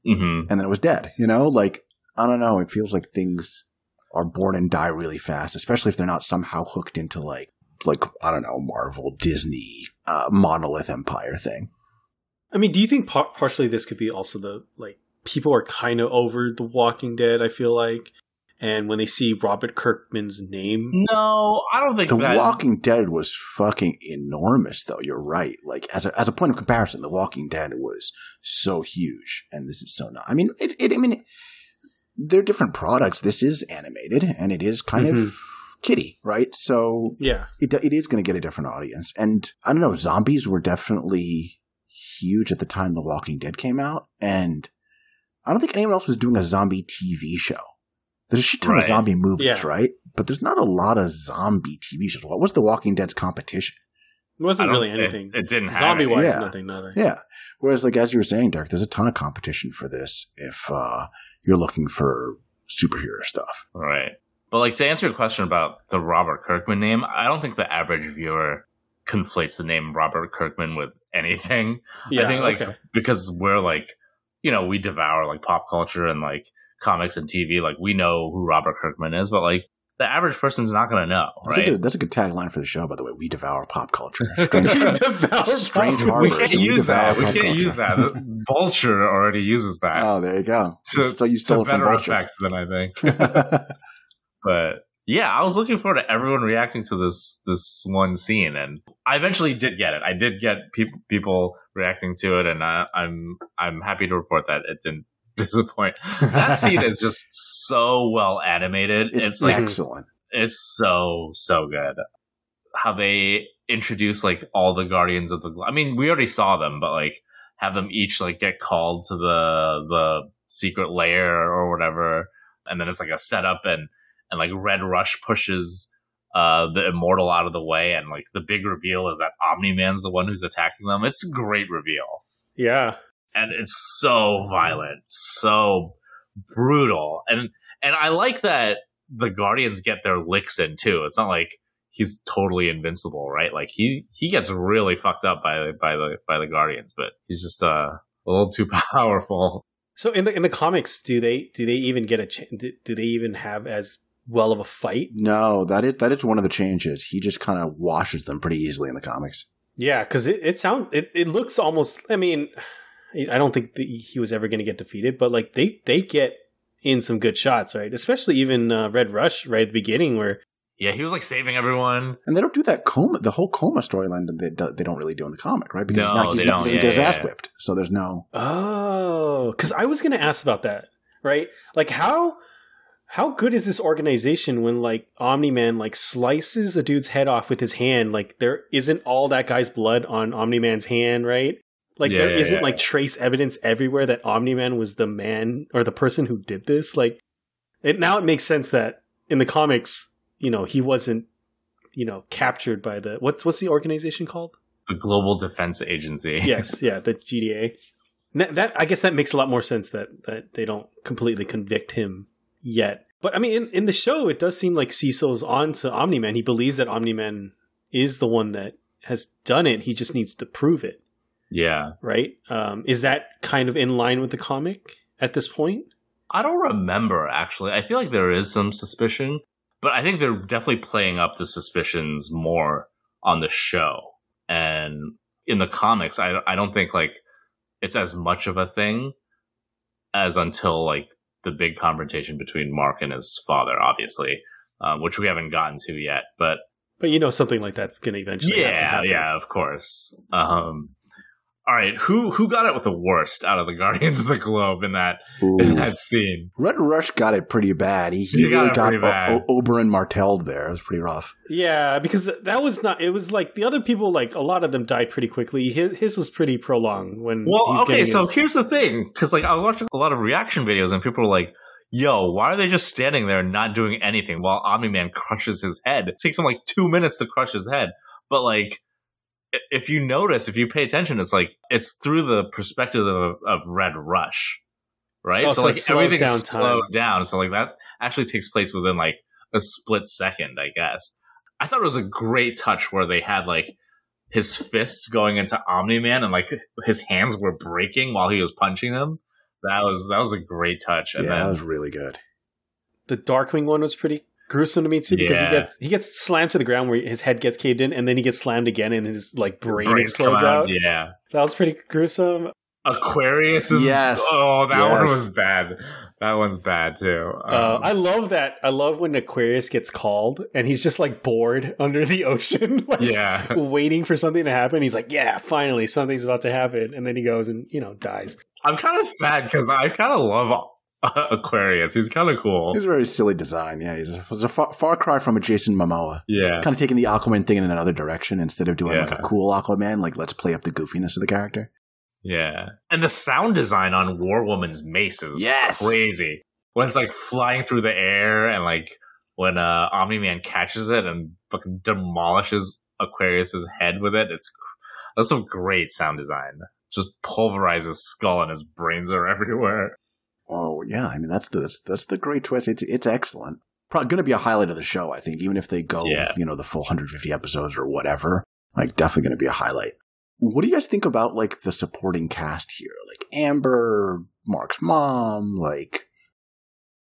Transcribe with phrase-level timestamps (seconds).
[0.03, 1.13] hmm and then it was dead.
[1.19, 1.83] You know, like
[2.17, 2.57] I don't know.
[2.57, 3.65] It feels like things
[4.15, 7.51] are born and die really fast, especially if they're not somehow hooked into like
[7.85, 11.69] like I don't know Marvel, Disney, uh, monolith empire thing.
[12.51, 15.63] I mean, do you think par- partially this could be also the like people are
[15.63, 17.41] kind of over The Walking Dead?
[17.41, 18.11] I feel like,
[18.65, 22.37] and when they see Robert Kirkman's name, No, I don't think The that.
[22.37, 24.99] Walking Dead was fucking enormous, though.
[25.01, 25.57] You're right.
[25.65, 29.69] Like as a as a point of comparison, The Walking Dead was so huge, and
[29.69, 30.23] this is so not.
[30.27, 30.75] I mean, it.
[30.79, 31.23] it I mean,
[32.17, 33.19] they're different products.
[33.21, 35.23] This is animated, and it is kind Mhm.
[35.27, 35.35] of
[35.81, 36.55] kitty, right?
[36.55, 39.11] So yeah, it it is going to get a different audience.
[39.17, 41.59] And I don't know, zombies were definitely
[42.19, 44.69] huge at the time The Walking Dead came out, and
[45.45, 47.59] I don't think anyone else was doing a zombie TV show.
[48.29, 49.67] There's a shit ton of zombie movies, Yeah.
[49.67, 49.91] right?
[50.15, 52.23] But there's not a lot of zombie TV shows.
[52.25, 53.75] What was The Walking Dead's competition?
[54.37, 55.31] it wasn't really anything.
[55.33, 56.13] It, didn't have Zombie any.
[56.13, 56.39] wise, Yeah.
[56.39, 56.91] nothing, nothing.
[56.97, 57.19] Yeah.
[57.59, 60.69] Whereas, like as you were saying, Derek, there's a ton of competition for this if
[60.69, 61.07] uh,
[61.45, 62.35] you're looking for
[62.69, 63.67] superhero stuff.
[63.73, 64.11] Right.
[64.51, 67.71] But like to answer your question about the Robert Kirkman name, I don't think the
[67.71, 68.67] average viewer
[69.07, 71.79] conflates the name Robert Kirkman with anything.
[72.11, 72.75] Yeah, I think like okay.
[72.93, 73.89] because we're like,
[74.41, 76.47] you know, we devour like pop culture and like
[76.85, 79.65] comics and TV, like we know who Robert Kirkman is, but like
[79.97, 81.69] the average person's not going to know, That's, a right?
[81.69, 83.11] good, that's a good tagline for the show, by the way.
[83.17, 84.25] We devour pop culture.
[84.37, 87.17] Strange, Devour strange pop- we can't and use that.
[87.17, 87.49] We can't culture.
[87.53, 88.43] use that.
[88.47, 90.03] Vulture already uses that.
[90.03, 90.77] Oh, there you go.
[90.95, 93.15] to, so you to stole it from better effect than I think.
[94.43, 98.79] but yeah, I was looking forward to everyone reacting to this this one scene, and
[99.05, 100.01] I eventually did get it.
[100.03, 104.45] I did get people people reacting to it, and I, I'm I'm happy to report
[104.47, 105.05] that it didn't
[105.37, 105.95] disappoint.
[106.21, 107.25] That scene is just
[107.67, 109.07] so well animated.
[109.13, 110.07] it's, It's, like excellent.
[110.31, 111.95] it's so so good.
[112.75, 115.51] How they introduce like all the guardians of the.
[115.67, 117.21] I mean, we already saw them, but like
[117.57, 122.29] have them each like get called to the the secret lair or whatever,
[122.65, 123.87] and then it's like a setup and
[124.31, 125.89] and like Red Rush pushes
[126.33, 129.73] uh the immortal out of the way, and like the big reveal is that Omni
[129.73, 131.03] Man's the one who's attacking them.
[131.05, 132.95] It's a great reveal Yeah,
[133.35, 135.95] and it's so violent, so
[136.55, 137.49] brutal, and
[137.81, 138.77] and I like that
[139.15, 141.03] the Guardians get their licks in too.
[141.05, 141.49] It's not like
[141.91, 143.53] he's totally invincible, right?
[143.53, 147.41] Like he he gets really fucked up by by the by the Guardians, but he's
[147.41, 149.65] just uh, a little too powerful.
[149.95, 152.49] So in the in the comics, do they do they even get a chance?
[152.57, 155.09] Do, do they even have as well of a fight?
[155.13, 157.07] No, that is that is one of the changes.
[157.09, 159.45] He just kind of washes them pretty easily in the comics.
[159.77, 162.01] Yeah, because it it sound it, it looks almost.
[162.09, 162.49] I mean,
[163.31, 166.01] I don't think that he was ever going to get defeated, but like they they
[166.01, 166.33] get
[166.83, 167.93] in some good shots, right?
[167.93, 170.41] Especially even uh, Red Rush right at the beginning, where
[170.77, 172.17] Yeah, he was like saving everyone.
[172.27, 174.97] And they don't do that coma, the whole coma storyline that they, do, they don't
[174.97, 175.87] really do in the comic, right?
[175.87, 176.67] Because No, he's not, he's they not, don't.
[176.67, 177.23] he doesn't Yeah, get his yeah, ass yeah.
[177.23, 177.49] whipped.
[177.57, 178.27] So there's no.
[178.33, 180.85] oh, because I was going to ask about that,
[181.23, 181.47] right?
[181.75, 182.37] Like how
[183.07, 187.49] how good is this organization when like Omni Man like slices a dude's head off
[187.49, 188.11] with his hand?
[188.11, 191.55] Like there isn't all that guy's blood on Omni Man's hand, right?
[191.97, 192.63] Like Yeah, there yeah, isn't yeah.
[192.63, 196.65] like trace evidence everywhere that Omni Man was the man or the person who did
[196.65, 196.97] this.
[196.97, 197.19] Like
[197.83, 201.25] it now it makes sense that in the comics, you know, he wasn't,
[201.93, 204.57] you know, captured by the what's what's the organization called?
[204.87, 206.39] The Global Defense Agency.
[206.43, 207.77] yes, yeah, the GDA.
[208.35, 211.45] That, that I guess that makes a lot more sense that that they don't completely
[211.45, 212.27] convict him
[212.61, 213.07] yet.
[213.21, 216.19] But I mean, in, in the show, it does seem like Cecil's on to Omni
[216.19, 216.35] Man.
[216.35, 217.53] He believes that Omni Man
[217.91, 219.83] is the one that has done it.
[219.83, 221.01] He just needs to prove it,
[221.49, 221.91] yeah.
[222.01, 222.33] right?
[222.49, 225.85] Um, is that kind of in line with the comic at this point?
[226.31, 227.71] I don't remember actually.
[227.71, 229.39] I feel like there is some suspicion,
[229.81, 232.87] but I think they're definitely playing up the suspicions more
[233.23, 233.99] on the show.
[234.49, 235.13] And
[235.47, 237.13] in the comics, I I don't think like
[237.81, 239.13] it's as much of a thing
[240.13, 241.07] as until like
[241.43, 244.41] the big confrontation between Mark and his father, obviously,
[244.81, 246.23] um, which we haven't gotten to yet.
[246.39, 246.57] But
[246.99, 248.59] But you know something like that's going to eventually.
[248.59, 250.13] Yeah, yeah, of course.
[250.33, 250.94] Um,
[251.67, 254.37] all right, who who got it with the worst out of the Guardians of the
[254.37, 256.51] Globe in that in that scene?
[256.57, 258.13] Red Rush got it pretty bad.
[258.13, 259.31] He, he, He got really it got pretty bad.
[259.31, 260.67] o- o- Oberyn Martelled there.
[260.67, 261.33] It was pretty rough.
[261.49, 263.01] Yeah, because that was not.
[263.01, 264.11] It was like the other people.
[264.13, 265.69] Like a lot of them died pretty quickly.
[265.69, 267.21] His, his was pretty prolonged.
[267.21, 269.97] When Well, he's okay, so his- here's the thing, because like I was watching a
[269.97, 271.51] lot of reaction videos, and people were like,
[271.91, 275.61] "Yo, why are they just standing there and not doing anything while Omni Man crushes
[275.63, 276.07] his head?
[276.07, 277.89] It takes him like two minutes to crush his head."
[278.29, 278.77] But like, i-
[279.71, 283.61] if you notice, if you pay attention, it's like it's through the perspective of, of
[283.65, 284.61] Red Rush,
[285.23, 285.45] right?
[285.45, 286.61] Oh, so, so like it's slowed everything's down time.
[286.61, 287.25] slowed down.
[287.25, 289.15] So like that actually takes place within like
[289.53, 291.17] a split second, I guess.
[291.59, 293.77] I thought it was a great touch where they had like
[294.29, 296.51] his fists going into Omni Man and like
[296.85, 299.19] his hands were breaking while he was punching them.
[299.63, 301.15] That was that was a great touch.
[301.15, 302.19] And yeah, that was really good.
[303.07, 305.49] the Darkwing one was pretty gruesome to me too because Yeah.
[305.49, 308.07] he gets he gets slammed to the ground where his head gets caved in and
[308.07, 310.67] then he gets slammed again and his like brain brains come explodes out.
[310.69, 311.11] Yeah.
[311.31, 312.49] That was pretty gruesome.
[312.85, 314.23] Aquarius is Yes.
[314.31, 315.77] oh that one was bad.
[316.21, 317.33] That one's bad too.
[317.43, 318.55] Uh, Um, I love that.
[318.63, 323.01] I love when Aquarius gets called and he's just like bored under the ocean, like
[323.01, 323.53] yeah.
[323.55, 324.81] waiting for something to happen.
[324.81, 327.95] He's like, "Yeah, finally, something's about to happen," and then he goes and you know
[327.95, 328.37] dies.
[328.63, 330.61] I'm kind of sad because I kind of love uh,
[331.31, 331.93] Aquarius.
[331.93, 332.73] He's kind of cool.
[332.73, 333.81] He's a very silly design.
[333.81, 336.21] Yeah, he's a, a far, far cry from a Jason Momoa.
[336.27, 336.61] Yeah.
[336.63, 339.51] Kind of taking the Aquaman thing in another direction instead of doing like a cool
[339.53, 340.01] Aquaman.
[340.01, 341.71] Like, let's play up the goofiness of the character.
[342.23, 342.69] Yeah.
[342.89, 345.85] And the sound design on War Woman's mace is Yes.
[345.87, 346.41] crazy.
[346.73, 348.97] When it's like flying through the air and like
[349.35, 354.49] when uh Omni Man catches it and fucking demolishes Aquarius's head with it, it's
[355.15, 356.59] that's some great sound design.
[356.91, 359.95] Just pulverizes skull and his brains are everywhere.
[360.49, 362.67] Oh yeah, I mean that's the that's, that's the great twist.
[362.67, 363.59] It's it's excellent.
[363.89, 365.13] Probably going to be a highlight of the show.
[365.13, 366.33] I think even if they go, Yeah.
[366.35, 368.43] you know, the full 150 episodes or whatever,
[368.75, 369.93] like definitely going to be a highlight.
[370.39, 372.91] What do you guys think about like the supporting cast here?
[373.07, 376.07] Like Amber, Mark's mom, like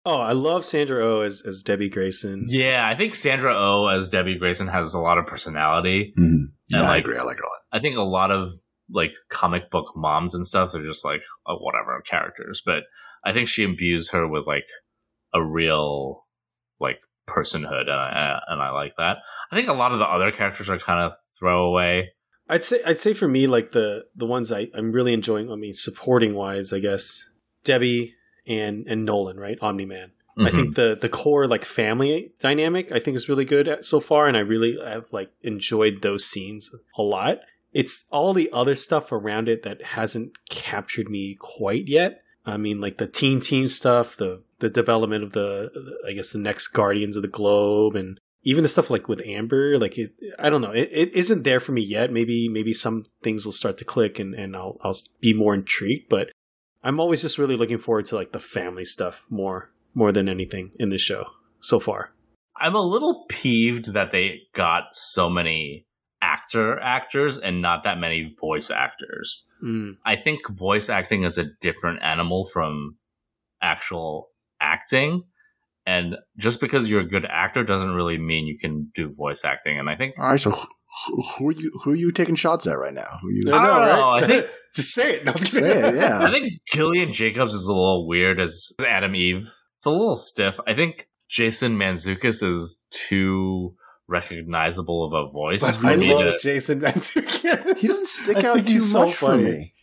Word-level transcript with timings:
Oh, 0.05 0.15
I 0.19 0.31
love 0.31 0.63
Sandra 0.65 1.05
Oh 1.05 1.21
as 1.21 1.43
as 1.45 1.61
Debbie 1.61 1.89
Grayson. 1.89 2.45
Yeah, 2.49 2.87
I 2.87 2.95
think 2.95 3.13
Sandra 3.15 3.53
Oh 3.55 3.87
as 3.87 4.09
Debbie 4.09 4.37
Grayson 4.39 4.67
has 4.69 4.93
a 4.93 4.99
lot 4.99 5.17
of 5.17 5.27
personality. 5.27 6.13
Mhm. 6.17 6.23
And, 6.23 6.49
Yeah, 6.69 6.89
I 6.89 6.97
agree. 6.97 7.17
I 7.17 7.23
like 7.23 7.37
her 7.37 7.43
a 7.43 7.47
lot. 7.47 7.59
I 7.71 7.79
think 7.79 7.97
a 7.97 8.01
lot 8.01 8.31
of 8.31 8.53
like 8.89 9.11
comic 9.29 9.69
book 9.69 9.87
moms 9.95 10.33
and 10.33 10.47
stuff 10.47 10.73
are 10.73 10.83
just 10.83 11.03
like 11.05 11.21
oh, 11.45 11.57
whatever 11.57 12.01
characters, 12.09 12.61
but 12.65 12.83
I 13.25 13.33
think 13.33 13.47
she 13.47 13.63
imbues 13.63 14.11
her 14.11 14.27
with 14.27 14.47
like 14.47 14.65
a 15.33 15.43
real 15.43 16.25
like 16.79 16.99
personhood, 17.27 17.81
and 17.81 17.91
I, 17.91 18.39
and 18.47 18.61
I 18.61 18.71
like 18.71 18.93
that. 18.97 19.17
I 19.51 19.55
think 19.55 19.67
a 19.67 19.73
lot 19.73 19.91
of 19.91 19.99
the 19.99 20.05
other 20.05 20.31
characters 20.31 20.69
are 20.69 20.79
kind 20.79 21.03
of 21.05 21.13
throwaway. 21.37 22.09
I'd 22.47 22.63
say 22.63 22.81
I'd 22.85 22.99
say 22.99 23.13
for 23.13 23.27
me 23.27 23.47
like 23.47 23.71
the 23.71 24.05
the 24.15 24.25
ones 24.25 24.51
I 24.51 24.69
I'm 24.73 24.91
really 24.91 25.13
enjoying. 25.13 25.51
I 25.51 25.55
mean, 25.55 25.73
supporting 25.73 26.33
wise, 26.33 26.73
I 26.73 26.79
guess 26.79 27.29
Debbie 27.63 28.15
and 28.47 28.87
and 28.87 29.05
Nolan, 29.05 29.37
right? 29.39 29.57
Omni 29.61 29.85
Man. 29.85 30.11
I 30.41 30.51
think 30.51 30.71
mm-hmm. 30.71 30.89
the 30.91 30.95
the 30.95 31.09
core 31.09 31.47
like 31.47 31.65
family 31.65 32.31
dynamic 32.39 32.93
I 32.93 32.99
think 32.99 33.17
is 33.17 33.27
really 33.27 33.43
good 33.43 33.67
at, 33.67 33.83
so 33.83 33.99
far, 33.99 34.27
and 34.27 34.37
I 34.37 34.39
really 34.39 34.77
have 34.83 35.05
like 35.11 35.31
enjoyed 35.41 36.01
those 36.01 36.25
scenes 36.25 36.71
a 36.97 37.01
lot. 37.01 37.39
It's 37.73 38.05
all 38.09 38.33
the 38.33 38.49
other 38.53 38.75
stuff 38.75 39.11
around 39.11 39.49
it 39.49 39.63
that 39.63 39.83
hasn't 39.83 40.37
captured 40.49 41.09
me 41.09 41.35
quite 41.37 41.87
yet. 41.87 42.21
I 42.45 42.57
mean, 42.57 42.79
like 42.79 42.97
the 42.97 43.07
teen 43.07 43.41
team 43.41 43.67
stuff, 43.67 44.15
the 44.15 44.43
the 44.59 44.69
development 44.69 45.23
of 45.23 45.31
the, 45.31 45.71
I 46.07 46.13
guess 46.13 46.31
the 46.31 46.39
next 46.39 46.69
Guardians 46.69 47.15
of 47.15 47.21
the 47.21 47.27
Globe, 47.27 47.95
and 47.95 48.19
even 48.43 48.63
the 48.63 48.69
stuff 48.69 48.89
like 48.89 49.07
with 49.07 49.21
Amber. 49.25 49.77
Like 49.79 49.97
it, 49.97 50.11
I 50.37 50.49
don't 50.49 50.61
know, 50.61 50.71
it, 50.71 50.89
it 50.91 51.13
isn't 51.13 51.43
there 51.43 51.59
for 51.59 51.71
me 51.71 51.81
yet. 51.81 52.11
Maybe 52.11 52.49
maybe 52.49 52.73
some 52.73 53.05
things 53.23 53.45
will 53.45 53.53
start 53.53 53.77
to 53.79 53.85
click, 53.85 54.19
and 54.19 54.33
and 54.33 54.55
I'll 54.55 54.77
I'll 54.81 54.97
be 55.21 55.33
more 55.33 55.53
intrigued. 55.53 56.09
But 56.09 56.31
I'm 56.83 56.99
always 56.99 57.21
just 57.21 57.37
really 57.37 57.55
looking 57.55 57.77
forward 57.77 58.05
to 58.07 58.15
like 58.15 58.31
the 58.31 58.39
family 58.39 58.85
stuff 58.85 59.25
more 59.29 59.71
more 59.93 60.11
than 60.11 60.29
anything 60.29 60.71
in 60.79 60.89
this 60.89 61.01
show 61.01 61.25
so 61.59 61.79
far. 61.79 62.13
I'm 62.61 62.75
a 62.75 62.81
little 62.81 63.25
peeved 63.29 63.93
that 63.93 64.11
they 64.11 64.41
got 64.53 64.89
so 64.93 65.29
many 65.29 65.85
actor 66.49 66.79
actors 66.79 67.37
and 67.37 67.61
not 67.61 67.83
that 67.83 67.99
many 67.99 68.35
voice 68.39 68.71
actors. 68.71 69.45
Mm. 69.63 69.97
I 70.05 70.15
think 70.15 70.47
voice 70.49 70.89
acting 70.89 71.23
is 71.23 71.37
a 71.37 71.45
different 71.61 72.01
animal 72.01 72.49
from 72.51 72.97
actual 73.61 74.29
acting. 74.61 75.23
And 75.85 76.17
just 76.37 76.59
because 76.59 76.89
you're 76.89 77.01
a 77.01 77.07
good 77.07 77.25
actor 77.25 77.63
doesn't 77.63 77.93
really 77.93 78.17
mean 78.17 78.45
you 78.45 78.57
can 78.59 78.91
do 78.95 79.13
voice 79.13 79.43
acting. 79.43 79.79
And 79.79 79.89
I 79.89 79.95
think 79.95 80.15
All 80.19 80.27
right, 80.29 80.39
so 80.39 80.51
who, 80.51 81.21
who 81.37 81.49
are 81.49 81.53
you 81.53 81.71
who 81.83 81.91
are 81.91 81.95
you 81.95 82.11
taking 82.11 82.35
shots 82.35 82.67
at 82.67 82.77
right 82.77 82.93
now? 82.93 83.19
Who 83.21 83.27
are 83.27 83.31
you? 83.31 83.43
I 83.47 83.65
don't 83.65 83.97
know, 83.97 84.09
I 84.09 84.27
think- 84.27 84.45
just 84.75 84.93
say 84.93 85.15
it. 85.15 85.25
No, 85.25 85.33
just 85.33 85.53
Say 85.53 85.71
it, 85.71 85.95
yeah. 85.95 86.23
I 86.23 86.31
think 86.31 86.53
Gillian 86.71 87.11
Jacobs 87.11 87.53
is 87.53 87.65
a 87.67 87.73
little 87.73 88.07
weird 88.07 88.39
as 88.39 88.71
Atom 88.85 89.15
Eve. 89.15 89.49
It's 89.77 89.85
a 89.85 89.91
little 89.91 90.15
stiff. 90.15 90.59
I 90.67 90.75
think 90.75 91.07
Jason 91.29 91.77
Mantzoukas 91.77 92.43
is 92.43 92.83
too 92.91 93.75
recognizable 94.09 95.05
of 95.05 95.13
a 95.13 95.31
voice 95.31 95.63
I 95.63 95.95
love 95.95 96.33
to. 96.33 96.39
Jason 96.41 96.81
Mantzoukas. 96.81 97.77
He 97.77 97.87
doesn't 97.87 98.07
stick 98.07 98.43
out 98.43 98.65
too 98.67 98.79
so 98.79 99.05
much 99.05 99.15
for 99.15 99.37
me. 99.37 99.73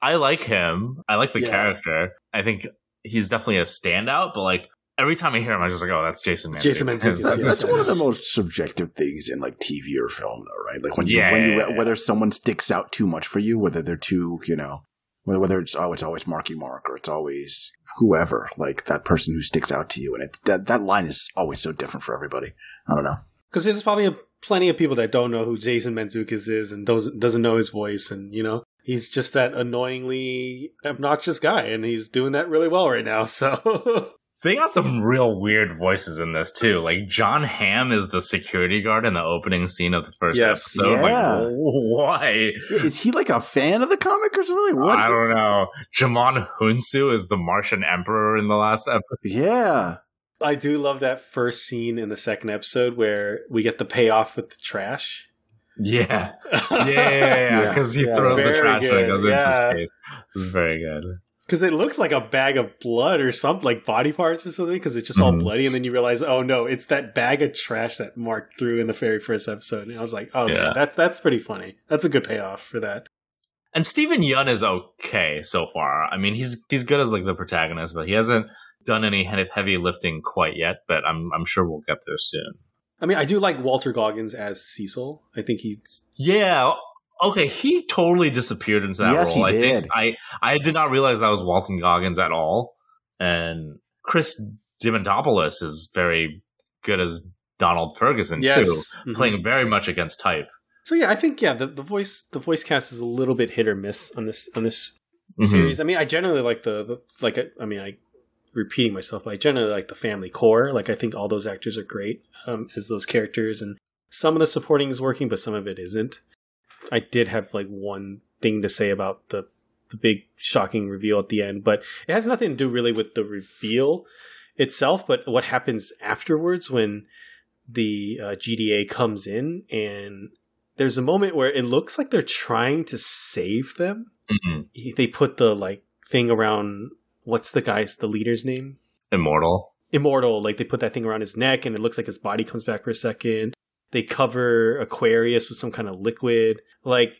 I 0.00 0.16
like 0.16 0.40
him. 0.40 1.02
I 1.08 1.16
like 1.16 1.32
the 1.32 1.40
Yeah. 1.40 1.48
character. 1.50 2.12
I 2.32 2.42
think 2.42 2.66
he's 3.02 3.28
definitely 3.28 3.58
a 3.58 3.62
standout. 3.62 4.32
But 4.34 4.42
like 4.42 4.68
every 4.98 5.16
time 5.16 5.34
I 5.34 5.40
hear 5.40 5.52
him, 5.52 5.62
I'm 5.62 5.70
just 5.70 5.82
like, 5.82 5.90
oh, 5.92 6.02
that's 6.04 6.22
Jason 6.22 6.52
Mantzoukas. 6.52 6.62
Jason 6.62 6.86
Mantzoukas, 6.88 7.22
That- 7.22 7.38
yeah. 7.38 7.44
That's 7.44 7.64
one 7.64 7.80
of 7.80 7.86
the 7.86 7.94
most 7.94 8.32
subjective 8.32 8.92
things 8.94 9.28
in 9.28 9.40
like 9.40 9.58
TV 9.58 9.96
or 10.02 10.08
film, 10.08 10.44
though, 10.46 10.64
right? 10.72 10.82
Like 10.82 10.96
when 10.96 11.06
you, 11.06 11.18
Yeah, 11.18 11.32
when 11.32 11.42
you 11.42 11.56
yeah, 11.58 11.68
yeah. 11.68 11.76
whether 11.78 11.94
someone 11.96 12.32
sticks 12.32 12.70
out 12.70 12.90
too 12.92 13.06
much 13.06 13.26
for 13.26 13.38
you, 13.38 13.58
whether 13.58 13.82
they're 13.82 13.96
too, 13.96 14.40
you 14.46 14.56
know, 14.56 14.82
whether 15.24 15.38
whether 15.38 15.60
it's 15.60 15.76
oh, 15.76 15.92
it's 15.92 16.02
always 16.02 16.26
Marky 16.26 16.54
Mark 16.56 16.88
or 16.90 16.96
it's 16.96 17.08
always 17.08 17.70
whoever, 17.98 18.48
like 18.56 18.86
that 18.86 19.04
person 19.04 19.34
who 19.34 19.42
sticks 19.42 19.70
out 19.70 19.88
to 19.90 20.00
you, 20.00 20.14
and 20.14 20.24
it's 20.24 20.38
that 20.46 20.66
that 20.66 20.82
line 20.82 21.06
is 21.06 21.30
always 21.36 21.60
so 21.60 21.70
different 21.72 22.02
for 22.02 22.14
everybody. 22.14 22.54
I 22.88 22.94
don't 22.96 23.04
know. 23.04 23.16
Because 23.52 23.64
there's 23.64 23.82
probably 23.82 24.06
a, 24.06 24.16
plenty 24.42 24.68
of 24.70 24.76
people 24.78 24.96
that 24.96 25.12
don't 25.12 25.30
know 25.30 25.44
who 25.44 25.58
Jason 25.58 25.94
Mantzoukas 25.94 26.48
is 26.48 26.72
and 26.72 26.86
doesn't 26.86 27.20
doesn't 27.20 27.42
know 27.42 27.56
his 27.56 27.68
voice, 27.70 28.10
and 28.10 28.32
you 28.34 28.42
know 28.42 28.62
he's 28.82 29.08
just 29.10 29.34
that 29.34 29.52
annoyingly 29.54 30.72
obnoxious 30.84 31.38
guy, 31.38 31.62
and 31.62 31.84
he's 31.84 32.08
doing 32.08 32.32
that 32.32 32.48
really 32.48 32.68
well 32.68 32.88
right 32.90 33.04
now. 33.04 33.24
So 33.26 34.10
They 34.44 34.56
got 34.56 34.72
some 34.72 35.00
real 35.04 35.40
weird 35.40 35.78
voices 35.78 36.18
in 36.18 36.32
this 36.32 36.50
too. 36.50 36.80
Like 36.80 37.06
Jon 37.06 37.44
Hamm 37.44 37.92
is 37.92 38.08
the 38.08 38.20
security 38.20 38.82
guard 38.82 39.06
in 39.06 39.14
the 39.14 39.22
opening 39.22 39.68
scene 39.68 39.94
of 39.94 40.04
the 40.04 40.10
first 40.18 40.36
Yes. 40.36 40.76
episode. 40.76 41.00
Yeah. 41.00 41.36
Like, 41.42 41.52
why? 41.54 42.50
Is 42.70 42.98
he 42.98 43.12
like 43.12 43.28
a 43.28 43.40
fan 43.40 43.82
of 43.82 43.88
the 43.88 43.96
comic 43.96 44.36
or 44.36 44.42
something? 44.42 44.80
What? 44.80 44.98
I 44.98 45.06
don't 45.06 45.30
know. 45.32 45.66
Djimon 45.96 46.48
Hounsou 46.60 47.14
is 47.14 47.28
the 47.28 47.36
Martian 47.36 47.84
Emperor 47.84 48.36
in 48.36 48.48
the 48.48 48.56
last 48.56 48.88
episode. 48.88 49.18
Yeah. 49.22 49.98
I 50.42 50.54
do 50.54 50.78
love 50.78 51.00
that 51.00 51.20
first 51.20 51.64
scene 51.66 51.98
in 51.98 52.08
the 52.08 52.16
second 52.16 52.50
episode 52.50 52.96
where 52.96 53.40
we 53.50 53.62
get 53.62 53.78
the 53.78 53.84
payoff 53.84 54.36
with 54.36 54.50
the 54.50 54.56
trash. 54.56 55.28
Yeah, 55.78 56.32
yeah, 56.70 56.86
yeah, 56.86 57.50
Yeah. 57.50 57.68
Because 57.68 57.94
he 57.94 58.04
Yeah. 58.06 58.14
throws 58.14 58.36
the 58.38 58.42
Very 58.44 58.58
trash 58.58 58.82
and 58.82 58.98
it 58.98 59.06
goes 59.06 59.24
Yeah. 59.24 59.32
into 59.70 59.72
space. 59.74 59.88
This 60.34 60.42
is 60.44 60.48
very 60.50 60.80
good. 60.80 61.04
Because 61.46 61.62
it 61.62 61.72
looks 61.72 61.98
like 61.98 62.12
a 62.12 62.20
bag 62.20 62.56
of 62.56 62.78
blood 62.80 63.20
or 63.20 63.32
something, 63.32 63.64
like 63.64 63.84
body 63.84 64.12
parts 64.12 64.46
or 64.46 64.52
something, 64.52 64.74
because 64.74 64.96
it's 64.96 65.06
just 65.06 65.20
all 65.20 65.32
Mhm. 65.32 65.40
bloody. 65.40 65.66
And 65.66 65.74
then 65.74 65.82
you 65.84 65.90
realize, 65.92 66.22
oh 66.22 66.42
no, 66.42 66.66
it's 66.66 66.86
that 66.86 67.14
bag 67.14 67.42
of 67.42 67.52
trash 67.54 67.96
that 67.96 68.16
Mark 68.16 68.52
threw 68.58 68.80
in 68.80 68.86
the 68.86 68.92
very 68.92 69.18
first 69.18 69.48
episode. 69.48 69.88
And 69.88 69.98
I 69.98 70.02
was 70.02 70.12
like, 70.12 70.30
oh, 70.34 70.44
okay, 70.44 70.54
Yeah. 70.54 70.72
that, 70.74 70.94
that's 70.96 71.18
pretty 71.18 71.38
funny. 71.38 71.76
That's 71.88 72.04
a 72.04 72.08
good 72.08 72.24
payoff 72.24 72.62
for 72.62 72.78
that. 72.80 73.06
And 73.74 73.86
Steven 73.86 74.20
Yeun 74.20 74.48
is 74.48 74.62
okay 74.62 75.40
so 75.42 75.66
far. 75.72 76.04
I 76.04 76.18
mean, 76.18 76.34
he's 76.34 76.62
he's 76.68 76.84
good 76.84 77.00
as 77.00 77.10
like 77.10 77.24
the 77.24 77.34
protagonist, 77.34 77.94
but 77.94 78.06
he 78.06 78.12
hasn't 78.12 78.46
done 78.84 79.04
any 79.04 79.24
heavy 79.24 79.76
lifting 79.78 80.22
quite 80.22 80.56
yet. 80.56 80.76
But 80.88 81.04
I'm 81.06 81.30
I'm 81.34 81.44
sure 81.44 81.64
we'll 81.68 81.82
get 81.86 81.98
there 82.06 82.18
soon. 82.18 82.54
I 83.00 83.06
mean, 83.06 83.18
I 83.18 83.24
do 83.24 83.40
like 83.40 83.58
Walton 83.62 83.92
Goggins 83.92 84.32
as 84.34 84.64
Cecil. 84.64 85.22
I 85.36 85.42
think 85.42 85.60
he's 85.60 86.02
Yeah. 86.16 86.72
Okay, 87.24 87.46
he 87.46 87.86
totally 87.86 88.30
disappeared 88.30 88.84
into 88.84 89.02
that 89.02 89.12
Yes, 89.12 89.36
role. 89.36 89.46
he 89.46 89.54
I 89.54 89.60
did. 89.60 89.82
think 89.84 89.92
I 89.94 90.16
I 90.40 90.58
did 90.58 90.74
not 90.74 90.90
realize 90.90 91.20
that 91.20 91.28
was 91.28 91.42
Walton 91.42 91.78
Goggins 91.78 92.18
at 92.18 92.32
all. 92.32 92.74
And 93.20 93.78
Chris 94.02 94.40
Diamantopoulos 94.82 95.62
is 95.62 95.90
very 95.94 96.42
good 96.82 97.00
as 97.00 97.26
Donald 97.58 97.96
Ferguson 97.96 98.42
too, 98.42 98.50
Mhm. 99.06 99.14
playing 99.14 99.42
very 99.44 99.64
much 99.64 99.86
against 99.88 100.18
type. 100.20 100.48
So 100.84 100.96
yeah, 100.96 101.10
I 101.10 101.14
think 101.14 101.40
yeah, 101.40 101.54
the, 101.54 101.68
the 101.68 101.82
voice 101.82 102.22
the 102.32 102.40
voice 102.40 102.64
cast 102.64 102.92
is 102.92 102.98
a 102.98 103.06
little 103.06 103.36
bit 103.36 103.50
hit 103.50 103.68
or 103.68 103.76
miss 103.76 104.10
on 104.16 104.26
this 104.26 104.50
on 104.56 104.64
this 104.64 104.98
Mhm. 105.40 105.46
series. 105.46 105.80
I 105.80 105.84
mean, 105.84 105.96
I 105.96 106.04
generally 106.04 106.40
like 106.40 106.62
the, 106.62 106.82
the 106.84 107.00
like 107.20 107.38
I, 107.38 107.44
I 107.60 107.64
mean, 107.66 107.78
I 107.80 107.96
repeating 108.54 108.92
myself, 108.92 109.24
but 109.24 109.34
I 109.34 109.36
generally 109.36 109.70
like 109.70 109.88
the 109.88 109.94
family 109.94 110.28
core. 110.30 110.72
Like 110.72 110.90
I 110.90 110.94
think 110.94 111.14
all 111.14 111.28
those 111.28 111.46
actors 111.46 111.78
are 111.78 111.82
great 111.82 112.24
um, 112.46 112.68
as 112.76 112.88
those 112.88 113.06
characters, 113.06 113.62
and 113.62 113.78
some 114.10 114.34
of 114.34 114.40
the 114.40 114.46
supporting 114.46 114.90
is 114.90 115.00
working, 115.00 115.28
but 115.28 115.38
some 115.38 115.54
of 115.54 115.66
it 115.66 115.78
isn't. 115.78 116.20
I 116.90 117.00
did 117.00 117.28
have 117.28 117.54
like 117.54 117.68
one 117.68 118.20
thing 118.40 118.62
to 118.62 118.68
say 118.68 118.90
about 118.90 119.28
the 119.30 119.46
the 119.90 119.96
big 119.98 120.24
shocking 120.36 120.88
reveal 120.88 121.18
at 121.18 121.28
the 121.28 121.42
end, 121.42 121.64
but 121.64 121.82
it 122.08 122.12
has 122.14 122.26
nothing 122.26 122.50
to 122.50 122.56
do 122.56 122.68
really 122.68 122.92
with 122.92 123.14
the 123.14 123.24
reveal 123.24 124.06
itself, 124.56 125.06
but 125.06 125.20
what 125.26 125.44
happens 125.44 125.92
afterwards 126.02 126.70
when 126.70 127.06
the 127.68 128.18
uh, 128.22 128.26
GDA 128.34 128.88
comes 128.88 129.26
in 129.26 129.62
and 129.70 130.30
there's 130.76 130.96
a 130.98 131.02
moment 131.02 131.36
where 131.36 131.50
it 131.52 131.64
looks 131.64 131.96
like 131.98 132.10
they're 132.10 132.22
trying 132.22 132.84
to 132.86 132.98
save 132.98 133.74
them 133.76 134.06
Mhm. 134.30 134.96
they 134.96 135.06
put 135.06 135.36
the 135.36 135.54
like 135.54 135.84
thing 136.08 136.30
around 136.30 136.90
what's 137.24 137.52
the 137.52 137.60
guy's 137.60 137.96
the 137.96 138.06
leader's 138.06 138.44
name? 138.44 138.78
Immortal. 139.10 139.72
immortal. 139.92 140.42
Like 140.42 140.56
they 140.56 140.64
put 140.64 140.80
that 140.80 140.94
thing 140.94 141.04
around 141.04 141.20
his 141.20 141.36
neck 141.36 141.66
and 141.66 141.74
it 141.76 141.80
looks 141.82 141.96
like 141.98 142.06
his 142.06 142.18
body 142.18 142.44
comes 142.44 142.64
back 142.64 142.84
for 142.84 142.90
a 142.90 142.94
second. 142.94 143.54
They 143.90 144.02
cover 144.02 144.78
aquarius 144.78 145.48
with 145.50 145.58
some 145.58 145.70
kind 145.70 145.88
of 145.88 146.00
liquid. 146.00 146.62
Like 146.84 147.14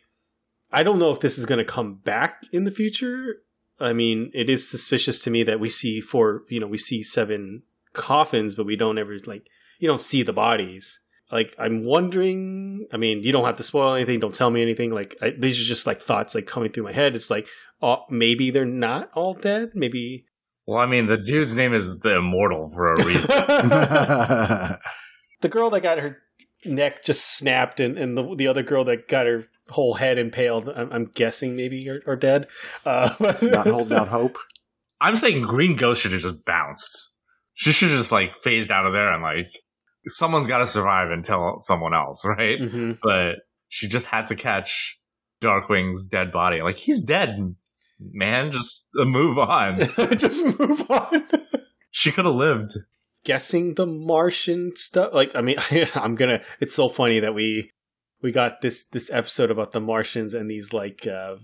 i 0.75 0.83
don't 0.83 0.99
know 0.99 1.11
if 1.11 1.21
this 1.21 1.37
is 1.37 1.45
going 1.45 1.59
to 1.59 1.65
come 1.65 1.97
back 1.97 2.43
in 2.53 2.65
the 2.65 2.71
future. 2.71 3.43
I 3.79 3.93
mean 3.93 4.31
it 4.33 4.49
is 4.49 4.69
suspicious 4.69 5.21
to 5.21 5.31
me 5.31 5.43
that 5.43 5.61
we 5.61 5.69
see 5.69 6.01
four 6.01 6.45
you 6.49 6.61
know 6.61 6.67
we 6.67 6.79
see 6.79 7.03
seven 7.03 7.63
coffins 7.93 8.55
but 8.55 8.65
we 8.65 8.77
don't 8.77 8.97
ever 8.97 9.19
like 9.27 9.47
you 9.79 9.87
don't 9.87 10.01
see 10.01 10.23
the 10.23 10.33
bodies. 10.33 11.01
Like 11.31 11.55
i'm 11.59 11.85
wondering 11.85 12.87
i 12.91 12.97
mean 12.97 13.23
you 13.23 13.33
don't 13.33 13.45
have 13.45 13.59
to 13.59 13.63
spoil 13.63 13.95
anything 13.95 14.19
don't 14.21 14.35
tell 14.35 14.51
me 14.51 14.63
anything. 14.63 14.93
Like 14.93 15.15
I, 15.21 15.31
these 15.39 15.61
are 15.61 15.65
just 15.65 15.87
like 15.87 16.01
thoughts 16.01 16.35
like 16.35 16.47
coming 16.47 16.73
through 16.73 16.85
my 16.85 16.93
head. 16.93 17.15
It's 17.15 17.31
like 17.31 17.47
oh, 17.83 18.05
maybe 18.09 18.51
they're 18.51 18.65
not 18.65 19.11
all 19.15 19.35
dead 19.35 19.73
maybe 19.75 20.25
Well, 20.67 20.79
I 20.79 20.87
mean, 20.87 21.07
the 21.07 21.19
dude's 21.19 21.55
name 21.55 21.75
is 21.75 21.99
the 21.99 22.17
Immortal 22.17 22.71
for 22.73 22.95
a 22.95 23.05
reason. 23.05 23.27
the 25.41 25.49
girl 25.51 25.71
that 25.71 25.83
got 25.83 25.99
her 25.99 26.19
neck 26.65 27.05
just 27.05 27.37
snapped 27.37 27.81
and, 27.81 27.99
and 27.99 28.17
the, 28.17 28.35
the 28.37 28.47
other 28.47 28.63
girl 28.63 28.85
that 28.85 29.09
got 29.09 29.27
her 29.27 29.45
whole 29.69 29.95
head 29.95 30.19
impaled 30.19 30.69
i'm, 30.69 30.93
I'm 30.93 31.05
guessing 31.07 31.57
maybe 31.57 31.89
are, 31.89 32.01
are 32.07 32.17
dead 32.17 32.47
uh, 32.87 33.13
Not 33.43 33.67
holding 33.67 33.99
out 33.99 34.09
hope. 34.09 34.37
I'm 35.01 35.17
saying 35.17 35.43
Green 35.43 35.75
Ghost 35.75 36.03
should 36.03 36.13
have 36.13 36.21
just 36.21 36.45
bounced. 36.45 37.11
She 37.55 37.73
should 37.73 37.91
have 37.91 37.99
just 37.99 38.13
like 38.13 38.37
phased 38.37 38.71
out 38.71 38.87
of 38.87 38.93
there 38.93 39.13
and 39.13 39.23
like 39.23 39.49
someone's 40.07 40.47
got 40.47 40.59
to 40.59 40.67
survive 40.67 41.11
and 41.11 41.25
tell 41.25 41.59
someone 41.61 41.95
else, 41.95 42.25
right? 42.25 42.61
Mhm. 42.61 42.99
But 43.03 43.37
she 43.69 43.89
just 43.89 44.07
had 44.07 44.29
to 44.29 44.37
catch 44.37 44.99
Darkwing's 45.43 46.07
dead 46.07 46.31
body. 46.31 46.63
Like 46.63 46.77
he's 46.77 47.03
dead, 47.03 47.57
man. 48.13 48.51
Just 48.53 48.87
uh, 48.99 49.05
move 49.05 49.39
on. 49.39 49.79
just 50.17 50.59
move 50.59 50.91
on 50.91 51.27
she 51.95 52.11
could 52.11 52.25
have 52.25 52.35
lived. 52.35 52.73
guessing 53.25 53.75
the 53.75 53.85
Martian 53.87 54.75
stuff. 54.75 55.13
Like, 55.13 55.31
I 55.37 55.43
mean, 55.43 55.57
I'm 55.95 56.15
gonna. 56.15 56.43
It's 56.59 56.75
so 56.75 56.89
funny 56.89 57.21
that 57.21 57.35
we 57.35 57.71
we 58.23 58.33
got 58.33 58.63
this 58.63 58.85
this 58.87 59.11
episode 59.11 59.51
about 59.51 59.73
the 59.73 59.81
Martians 59.81 60.33
and 60.35 60.51
these 60.51 60.73
like 60.73 61.07
uh, 61.07 61.37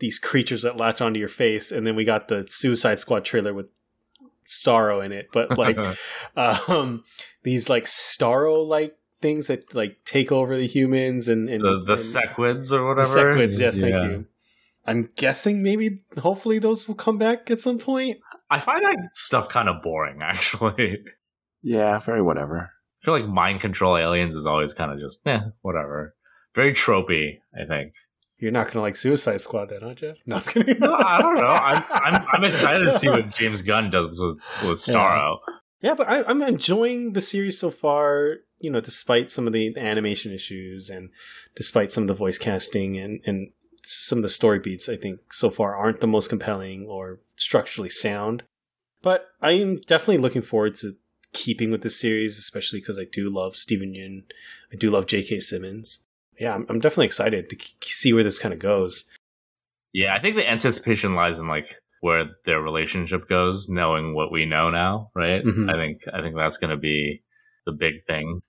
these 0.00 0.18
creatures 0.18 0.62
that 0.62 0.76
latch 0.76 1.00
onto 1.00 1.18
your 1.18 1.28
face, 1.28 1.72
and 1.72 1.86
then 1.86 1.96
we 1.96 2.04
got 2.04 2.28
the 2.28 2.44
Suicide 2.48 2.98
Squad 3.00 3.24
trailer 3.24 3.54
with 3.54 3.66
Starro 4.46 5.04
in 5.04 5.10
it. 5.12 5.28
But 5.32 5.56
like, 5.56 5.78
um, 6.36 7.02
these 7.42 7.70
like 7.70 7.84
Starro 7.86 8.66
like 8.66 8.96
things 9.22 9.46
that 9.46 9.74
like 9.74 9.96
take 10.04 10.30
over 10.32 10.54
the 10.56 10.66
humans 10.66 11.28
and, 11.28 11.48
and 11.48 11.62
the 11.62 11.82
the 11.86 11.92
and- 11.92 11.98
Sequids 11.98 12.72
or 12.72 12.86
whatever. 12.86 13.08
Sequids. 13.34 13.58
Yes, 13.58 13.78
Yeah. 13.78 13.82
thank 13.90 14.10
you. 14.10 14.26
I'm 14.86 15.08
guessing 15.16 15.62
maybe 15.62 16.02
hopefully 16.18 16.58
those 16.58 16.86
will 16.86 16.94
come 16.94 17.18
back 17.18 17.50
at 17.50 17.60
some 17.60 17.78
point. 17.78 18.18
I 18.50 18.60
find 18.60 18.84
that 18.84 19.10
stuff 19.14 19.48
kind 19.48 19.68
of 19.68 19.82
boring, 19.82 20.18
actually. 20.22 21.02
Yeah, 21.62 21.98
very 21.98 22.22
whatever. 22.22 22.70
I 23.02 23.04
feel 23.04 23.14
like 23.14 23.26
mind 23.26 23.60
control 23.60 23.96
aliens 23.96 24.34
is 24.34 24.46
always 24.46 24.74
kind 24.74 24.92
of 24.92 24.98
just, 24.98 25.26
eh, 25.26 25.40
whatever. 25.62 26.14
Very 26.54 26.72
tropey, 26.72 27.38
I 27.54 27.66
think. 27.66 27.92
You're 28.38 28.52
not 28.52 28.66
gonna 28.66 28.82
like 28.82 28.96
Suicide 28.96 29.40
Squad, 29.40 29.70
then, 29.70 29.80
huh, 29.82 29.94
Jeff? 29.94 30.18
No, 30.26 30.36
I 30.36 30.38
was. 30.38 30.78
No, 30.78 30.94
I 30.94 31.20
don't 31.20 31.34
know. 31.36 31.46
I'm, 31.46 31.84
I'm, 31.90 32.26
I'm 32.32 32.44
excited 32.50 32.84
to 32.84 32.90
see 32.90 33.08
what 33.08 33.30
James 33.30 33.62
Gunn 33.62 33.90
does 33.90 34.20
with, 34.20 34.38
with 34.68 34.78
Starro. 34.78 35.38
Yeah, 35.80 35.94
but 35.94 36.08
I, 36.08 36.24
I'm 36.24 36.42
enjoying 36.42 37.12
the 37.12 37.20
series 37.20 37.58
so 37.58 37.70
far. 37.70 38.36
You 38.60 38.70
know, 38.70 38.80
despite 38.80 39.30
some 39.30 39.46
of 39.46 39.52
the 39.52 39.76
animation 39.76 40.32
issues 40.32 40.88
and 40.88 41.10
despite 41.56 41.92
some 41.92 42.04
of 42.04 42.08
the 42.08 42.14
voice 42.14 42.38
casting 42.38 42.98
and 42.98 43.20
and 43.26 43.50
some 43.84 44.18
of 44.18 44.22
the 44.22 44.28
story 44.28 44.58
beats, 44.58 44.88
I 44.88 44.96
think 44.96 45.32
so 45.32 45.50
far 45.50 45.74
aren't 45.76 46.00
the 46.00 46.06
most 46.06 46.28
compelling 46.28 46.86
or 46.86 47.20
structurally 47.36 47.88
sound. 47.90 48.42
But 49.02 49.26
I 49.42 49.52
am 49.52 49.76
definitely 49.76 50.18
looking 50.18 50.42
forward 50.42 50.74
to 50.76 50.96
keeping 51.32 51.70
with 51.70 51.82
this 51.82 51.98
series, 52.00 52.38
especially 52.38 52.80
because 52.80 52.98
I 52.98 53.04
do 53.04 53.28
love 53.28 53.54
Steven 53.56 53.92
Yeun. 53.92 54.22
I 54.72 54.76
do 54.76 54.90
love 54.90 55.06
J.K. 55.06 55.40
Simmons. 55.40 56.00
Yeah, 56.40 56.54
I'm, 56.54 56.66
I'm 56.68 56.80
definitely 56.80 57.06
excited 57.06 57.50
to 57.50 57.56
k- 57.56 57.74
see 57.82 58.12
where 58.12 58.24
this 58.24 58.38
kind 58.38 58.52
of 58.54 58.60
goes. 58.60 59.04
Yeah, 59.92 60.14
I 60.14 60.18
think 60.20 60.36
the 60.36 60.48
anticipation 60.50 61.14
lies 61.14 61.38
in 61.38 61.46
like 61.46 61.76
where 62.00 62.24
their 62.46 62.60
relationship 62.60 63.28
goes, 63.28 63.68
knowing 63.68 64.14
what 64.14 64.32
we 64.32 64.44
know 64.46 64.70
now, 64.70 65.10
right? 65.14 65.44
Mhm. 65.44 65.70
I 65.70 65.74
think 65.76 66.02
I 66.12 66.20
think 66.22 66.34
that's 66.36 66.56
going 66.58 66.70
to 66.70 66.76
be 66.76 67.22
the 67.66 67.72
big 67.72 68.04
thing. 68.06 68.40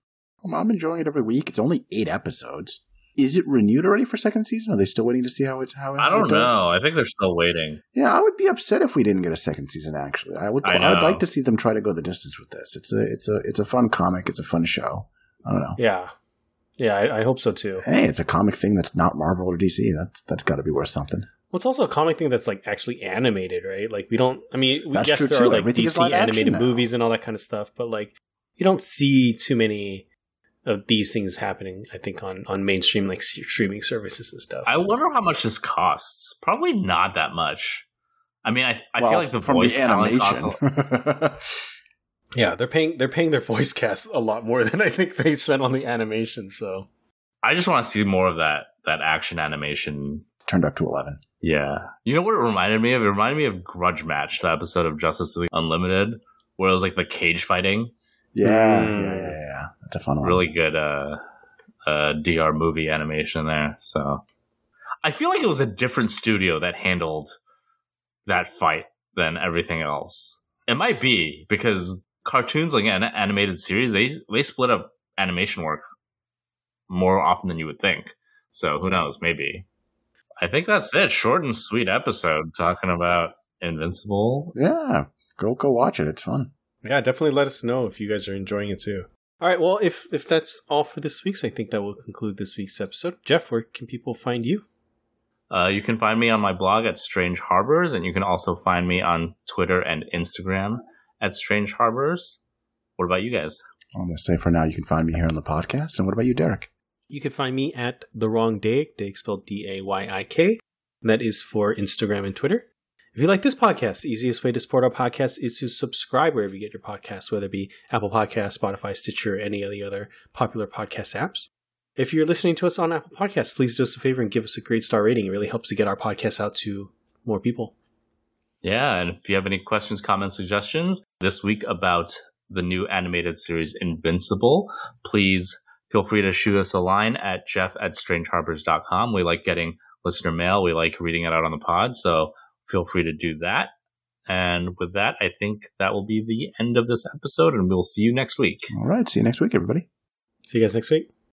Well, 0.44 0.60
I'm 0.60 0.72
enjoying 0.72 1.02
it 1.02 1.08
every 1.08 1.22
week. 1.22 1.50
It's 1.50 1.60
only 1.60 1.86
eight 1.92 2.08
episodes. 2.08 2.82
Is 3.18 3.38
it 3.38 3.48
renewed 3.48 3.86
already 3.86 4.04
for 4.04 4.18
second 4.18 4.46
season? 4.46 4.74
Are 4.74 4.78
they 4.78 4.86
still 4.86 5.06
waiting 5.06 5.24
to 5.24 5.30
see 5.30 5.46
how 5.46 5.62
it 5.62 5.72
how 5.74 5.96
it 5.96 6.00
I 6.00 6.10
don't 6.10 6.26
it 6.26 6.32
know. 6.32 6.70
I 6.70 6.80
think 6.82 6.96
they're 6.96 7.06
still 7.06 7.36
waiting. 7.36 7.82
Yeah, 7.94 8.14
I 8.14 8.20
would 8.20 8.36
be 8.36 8.48
upset 8.48 8.82
if 8.82 8.96
we 8.96 9.04
didn't 9.04 9.22
get 9.22 9.32
a 9.32 9.38
second 9.38 9.70
season. 9.70 9.96
Actually, 9.96 10.36
I 10.36 10.50
would. 10.50 10.66
I 10.66 10.76
I'd 10.76 11.04
like 11.04 11.20
to 11.20 11.28
see 11.28 11.42
them 11.42 11.56
try 11.56 11.74
to 11.74 11.82
go 11.82 11.94
the 11.94 12.02
distance 12.02 12.40
with 12.40 12.50
this. 12.50 12.76
It's 12.76 12.92
a 12.92 13.02
it's 13.02 13.30
a 13.30 13.38
it's 13.46 13.60
a 13.60 13.66
fun 13.66 13.90
comic. 13.90 14.28
It's 14.28 14.40
a 14.40 14.44
fun 14.44 14.66
show. 14.66 15.08
I 15.46 15.52
don't 15.52 15.62
know. 15.62 15.76
Yeah, 15.78 16.10
yeah, 16.78 16.96
I, 16.96 17.20
I 17.20 17.24
hope 17.24 17.40
so 17.40 17.52
too. 17.52 17.80
Hey, 17.86 18.06
it's 18.06 18.20
a 18.20 18.26
comic 18.26 18.56
thing 18.56 18.76
that's 18.76 18.96
not 18.96 19.16
Marvel 19.16 19.48
or 19.48 19.58
DC. 19.58 19.78
That's 19.98 20.22
that's 20.24 20.44
got 20.44 20.58
to 20.58 20.64
be 20.64 20.72
worth 20.72 20.90
something. 20.90 21.22
Well, 21.52 21.58
it's 21.58 21.66
also 21.66 21.86
a 21.86 21.88
comic 21.88 22.18
thing 22.18 22.30
that's 22.30 22.48
like 22.48 22.64
actually 22.66 23.02
animated, 23.02 23.64
right? 23.66 23.90
Like 23.90 24.10
we 24.12 24.18
don't. 24.18 24.42
I 24.54 24.58
mean, 24.58 24.82
we 24.86 24.94
That's 24.94 25.08
guess 25.08 25.20
true, 25.20 25.28
there 25.28 25.40
too. 25.40 25.46
are 25.46 25.50
like 25.50 25.60
Everything 25.60 25.86
DC 25.86 26.12
animated 26.12 26.54
movies 26.54 26.94
and 26.94 27.02
all 27.02 27.10
that 27.12 27.22
kind 27.22 27.36
of 27.36 27.42
stuff, 27.42 27.72
but 27.78 27.88
like 27.90 28.14
you 28.56 28.64
don't 28.64 28.82
see 28.82 29.34
too 29.38 29.56
many 29.56 30.08
of 30.66 30.88
these 30.88 31.12
things 31.14 31.38
happening. 31.38 31.86
I 31.94 31.98
think 31.98 32.24
on 32.24 32.44
on 32.48 32.66
mainstream 32.66 33.08
like 33.08 33.22
streaming 33.22 33.82
services 33.82 34.32
and 34.34 34.42
stuff. 34.42 34.64
I 34.68 34.78
wonder 34.78 35.06
how 35.14 35.22
much 35.22 35.44
this 35.44 35.58
costs. 35.60 36.34
Probably 36.42 36.74
not 36.74 37.16
that 37.16 37.34
much. 37.34 37.86
I 38.44 38.52
mean, 38.52 38.66
I, 38.66 38.82
I 38.94 39.02
Well, 39.02 39.12
feel 39.12 39.20
like 39.20 39.32
the 39.32 39.42
from 39.42 39.56
voice 39.56 39.76
the 39.76 39.82
talent 39.88 40.20
costs. 40.20 40.44
a- 40.44 40.66
animation. 40.66 41.32
yeah, 42.36 42.56
they're 42.56 42.68
paying 42.68 42.98
they're 42.98 43.08
paying 43.10 43.32
their 43.32 43.42
voice 43.42 43.74
cast 43.74 44.08
a 44.14 44.20
lot 44.20 44.46
more 44.46 44.64
than 44.66 44.82
I 44.82 44.90
think 44.90 45.16
they 45.18 45.36
spent 45.36 45.62
on 45.62 45.72
the 45.72 45.86
animation. 45.86 46.50
So 46.50 46.88
I 47.44 47.54
just 47.54 47.68
want 47.68 47.84
to 47.86 47.90
see 47.92 48.04
more 48.04 48.28
of 48.28 48.38
that 48.38 48.66
that 48.86 49.00
action 49.02 49.40
animation. 49.40 50.26
Turned 50.48 50.66
up 50.66 50.76
to 50.78 50.86
eleven. 50.86 51.20
Yeah, 51.42 51.78
you 52.04 52.14
know 52.16 52.22
what 52.22 52.34
it 52.34 52.38
reminded 52.40 52.82
me 52.82 52.94
of? 52.94 53.02
It 53.04 53.06
reminded 53.06 53.38
me 53.38 53.46
of 53.46 53.64
Grudge 53.64 54.04
Match, 54.04 54.40
the 54.42 54.52
episode 54.52 54.86
of 54.88 55.00
Justice 55.00 55.36
League 55.36 55.50
Unlimited, 55.52 56.20
where 56.56 56.70
it 56.70 56.74
was 56.74 56.82
like 56.82 56.96
the 56.96 57.06
cage 57.06 57.44
fighting. 57.44 57.92
Yeah, 58.36 58.84
Mm. 58.86 59.02
yeah, 59.04 59.16
yeah, 59.16 59.30
yeah. 59.32 59.66
That's 59.82 59.96
a 59.96 60.00
fun 60.00 60.20
one. 60.20 60.28
Really 60.28 60.48
good 60.48 60.76
uh, 60.76 61.16
uh, 61.88 62.14
DR 62.22 62.54
movie 62.54 62.90
animation 62.90 63.46
there. 63.48 63.78
So 63.80 64.24
I 65.04 65.12
feel 65.12 65.30
like 65.30 65.42
it 65.42 65.48
was 65.48 65.60
a 65.62 65.66
different 65.66 66.12
studio 66.12 66.60
that 66.60 66.76
handled 66.76 67.30
that 68.28 68.50
fight 68.50 68.86
than 69.16 69.38
everything 69.38 69.82
else. 69.82 70.38
It 70.68 70.76
might 70.76 71.00
be 71.00 71.46
because 71.48 72.02
cartoons 72.26 72.74
like 72.74 72.86
an 72.86 73.04
animated 73.04 73.60
series 73.60 73.94
they 73.94 74.18
they 74.34 74.42
split 74.42 74.72
up 74.72 74.92
animation 75.18 75.64
work 75.64 75.82
more 76.90 77.20
often 77.20 77.48
than 77.48 77.58
you 77.60 77.68
would 77.68 77.80
think. 77.80 78.16
So 78.50 78.80
who 78.80 78.90
knows? 78.90 79.20
Maybe. 79.22 79.66
I 80.42 80.48
think 80.48 80.68
that's 80.68 80.94
it. 80.94 81.12
Short 81.12 81.44
and 81.46 81.56
sweet 81.56 81.88
episode 81.88 82.54
talking 82.58 82.90
about 82.90 83.32
Invincible. 83.62 84.52
Yeah, 84.56 85.06
go 85.38 85.56
go 85.56 85.72
watch 85.72 86.00
it. 86.00 86.08
It's 86.08 86.22
fun. 86.24 86.52
Yeah, 86.86 87.02
definitely 87.02 87.36
let 87.36 87.48
us 87.48 87.64
know 87.64 87.88
if 87.88 88.00
you 88.00 88.10
guys 88.10 88.28
are 88.28 88.36
enjoying 88.36 88.70
it 88.70 88.82
too. 88.82 89.06
All 89.42 89.50
right, 89.50 89.60
well, 89.60 89.80
if 89.82 90.08
if 90.14 90.28
that's 90.28 90.62
all 90.70 90.84
for 90.84 91.02
this 91.02 91.24
week's, 91.24 91.44
I 91.44 91.50
think 91.50 91.72
that 91.72 91.82
will 91.82 91.96
conclude 91.96 92.38
this 92.38 92.58
week's 92.58 92.80
episode. 92.80 93.18
Jeff, 93.26 93.52
where 93.52 93.64
can 93.64 93.88
people 93.88 94.14
find 94.14 94.46
you? 94.46 94.64
Uh, 95.52 95.68
you 95.68 95.82
can 95.82 96.00
find 96.00 96.20
me 96.20 96.30
on 96.30 96.40
my 96.40 96.54
blog 96.54 96.86
at 96.86 96.98
Strange 96.98 97.40
Harbors, 97.40 97.94
and 97.94 98.06
you 98.06 98.14
can 98.14 98.24
also 98.24 98.56
find 98.56 98.88
me 98.88 99.02
on 99.02 99.36
Twitter 99.48 99.80
and 99.80 100.06
Instagram 100.14 100.78
at 101.22 101.36
Strange 101.36 101.74
Harbors. 101.74 102.40
What 102.96 103.06
about 103.06 103.24
you 103.24 103.32
guys? 103.32 103.62
I'm 103.96 104.06
going 104.06 104.16
to 104.16 104.22
say 104.22 104.38
for 104.38 104.50
now, 104.50 104.64
you 104.64 104.74
can 104.74 104.86
find 104.86 105.06
me 105.06 105.14
here 105.14 105.26
on 105.26 105.36
the 105.36 105.44
podcast. 105.44 105.98
And 105.98 106.08
what 106.08 106.14
about 106.14 106.26
you, 106.26 106.34
Derek? 106.34 106.72
You 107.08 107.22
can 107.22 107.32
find 107.32 107.56
me 107.56 107.74
at 107.74 108.06
the 108.14 108.30
wrong 108.30 108.60
Dayik, 108.60 108.98
Dayik 108.98 109.18
spelled 109.18 109.46
D 109.46 109.66
A 109.70 109.82
Y 109.82 110.08
I 110.10 110.24
K. 110.24 110.60
And 111.02 111.10
that 111.10 111.22
is 111.22 111.42
for 111.42 111.76
Instagram 111.76 112.26
and 112.26 112.36
Twitter. 112.36 112.66
If 113.16 113.22
you 113.22 113.28
like 113.28 113.44
this 113.44 113.56
podcast, 113.56 114.02
the 114.02 114.10
easiest 114.10 114.44
way 114.44 114.52
to 114.52 114.60
support 114.60 114.84
our 114.84 114.90
podcast 114.90 115.38
is 115.40 115.58
to 115.60 115.70
subscribe 115.70 116.36
wherever 116.36 116.54
you 116.54 116.60
get 116.60 116.74
your 116.74 116.82
podcasts, 116.82 117.32
whether 117.32 117.46
it 117.46 117.52
be 117.54 117.72
Apple 117.90 118.10
Podcasts, 118.10 118.60
Spotify, 118.60 118.94
Stitcher, 118.94 119.38
or 119.38 119.40
any 119.40 119.62
of 119.62 119.72
the 119.72 119.82
other 119.82 120.10
popular 120.34 120.68
podcast 120.68 121.16
apps. 121.16 121.48
If 121.96 122.14
you're 122.14 122.26
listening 122.26 122.56
to 122.56 122.66
us 122.66 122.78
on 122.78 122.92
Apple 122.92 123.16
Podcasts, 123.18 123.56
please 123.56 123.78
do 123.78 123.84
us 123.84 123.96
a 123.96 124.02
favor 124.02 124.22
and 124.22 124.30
give 124.30 124.44
us 124.44 124.58
a 124.58 124.62
great 124.62 124.84
star 124.84 125.02
rating. 125.02 125.28
It 125.28 125.30
really 125.30 125.48
helps 125.48 125.70
to 125.70 125.76
get 125.76 125.88
our 125.88 125.96
podcast 125.96 126.42
out 126.42 126.56
to 126.56 126.92
more 127.24 127.40
people. 127.40 127.76
Yeah, 128.62 128.98
and 128.98 129.12
if 129.12 129.30
you 129.30 129.36
have 129.36 129.46
any 129.46 129.60
questions, 129.60 130.02
comments, 130.02 130.36
suggestions 130.36 131.02
this 131.22 131.42
week 131.42 131.64
about 131.70 132.20
the 132.50 132.64
new 132.64 132.86
animated 132.88 133.40
series 133.40 133.76
Invincible, 133.80 134.70
please 135.06 135.58
feel 135.90 136.04
free 136.04 136.22
to 136.22 136.34
shoot 136.34 136.60
us 136.60 136.74
a 136.74 136.82
line 136.82 137.16
at 137.16 137.48
jeff 137.48 137.78
at 137.82 137.94
strangeharbors.com. 137.94 139.14
We 139.14 139.24
like 139.24 139.46
getting 139.46 139.78
listener 140.04 140.34
mail. 140.34 140.64
We 140.64 140.74
like 140.74 141.00
reading 141.00 141.24
it 141.24 141.32
out 141.32 141.46
on 141.46 141.52
the 141.52 141.60
pod. 141.60 141.96
So 141.96 142.34
feel 142.70 142.86
free 142.86 143.04
to 143.04 143.14
do 143.14 143.38
that. 143.40 143.70
And 144.28 144.76
with 144.80 144.94
that, 144.94 145.16
I 145.22 145.28
think 145.38 145.70
that 145.78 145.94
will 145.94 146.06
be 146.06 146.24
the 146.26 146.52
end 146.64 146.78
of 146.78 146.88
this 146.88 147.06
episode, 147.14 147.54
and 147.54 147.70
we'll 147.70 147.84
see 147.84 148.02
you 148.02 148.14
next 148.14 148.40
week. 148.40 148.60
All 148.78 148.88
right. 148.88 149.08
See 149.08 149.20
you 149.20 149.24
next 149.24 149.40
week, 149.40 149.54
everybody. 149.54 149.88
See 150.48 150.58
you 150.60 150.64
guys 150.64 150.74
next 150.76 150.90
week. 150.90 151.15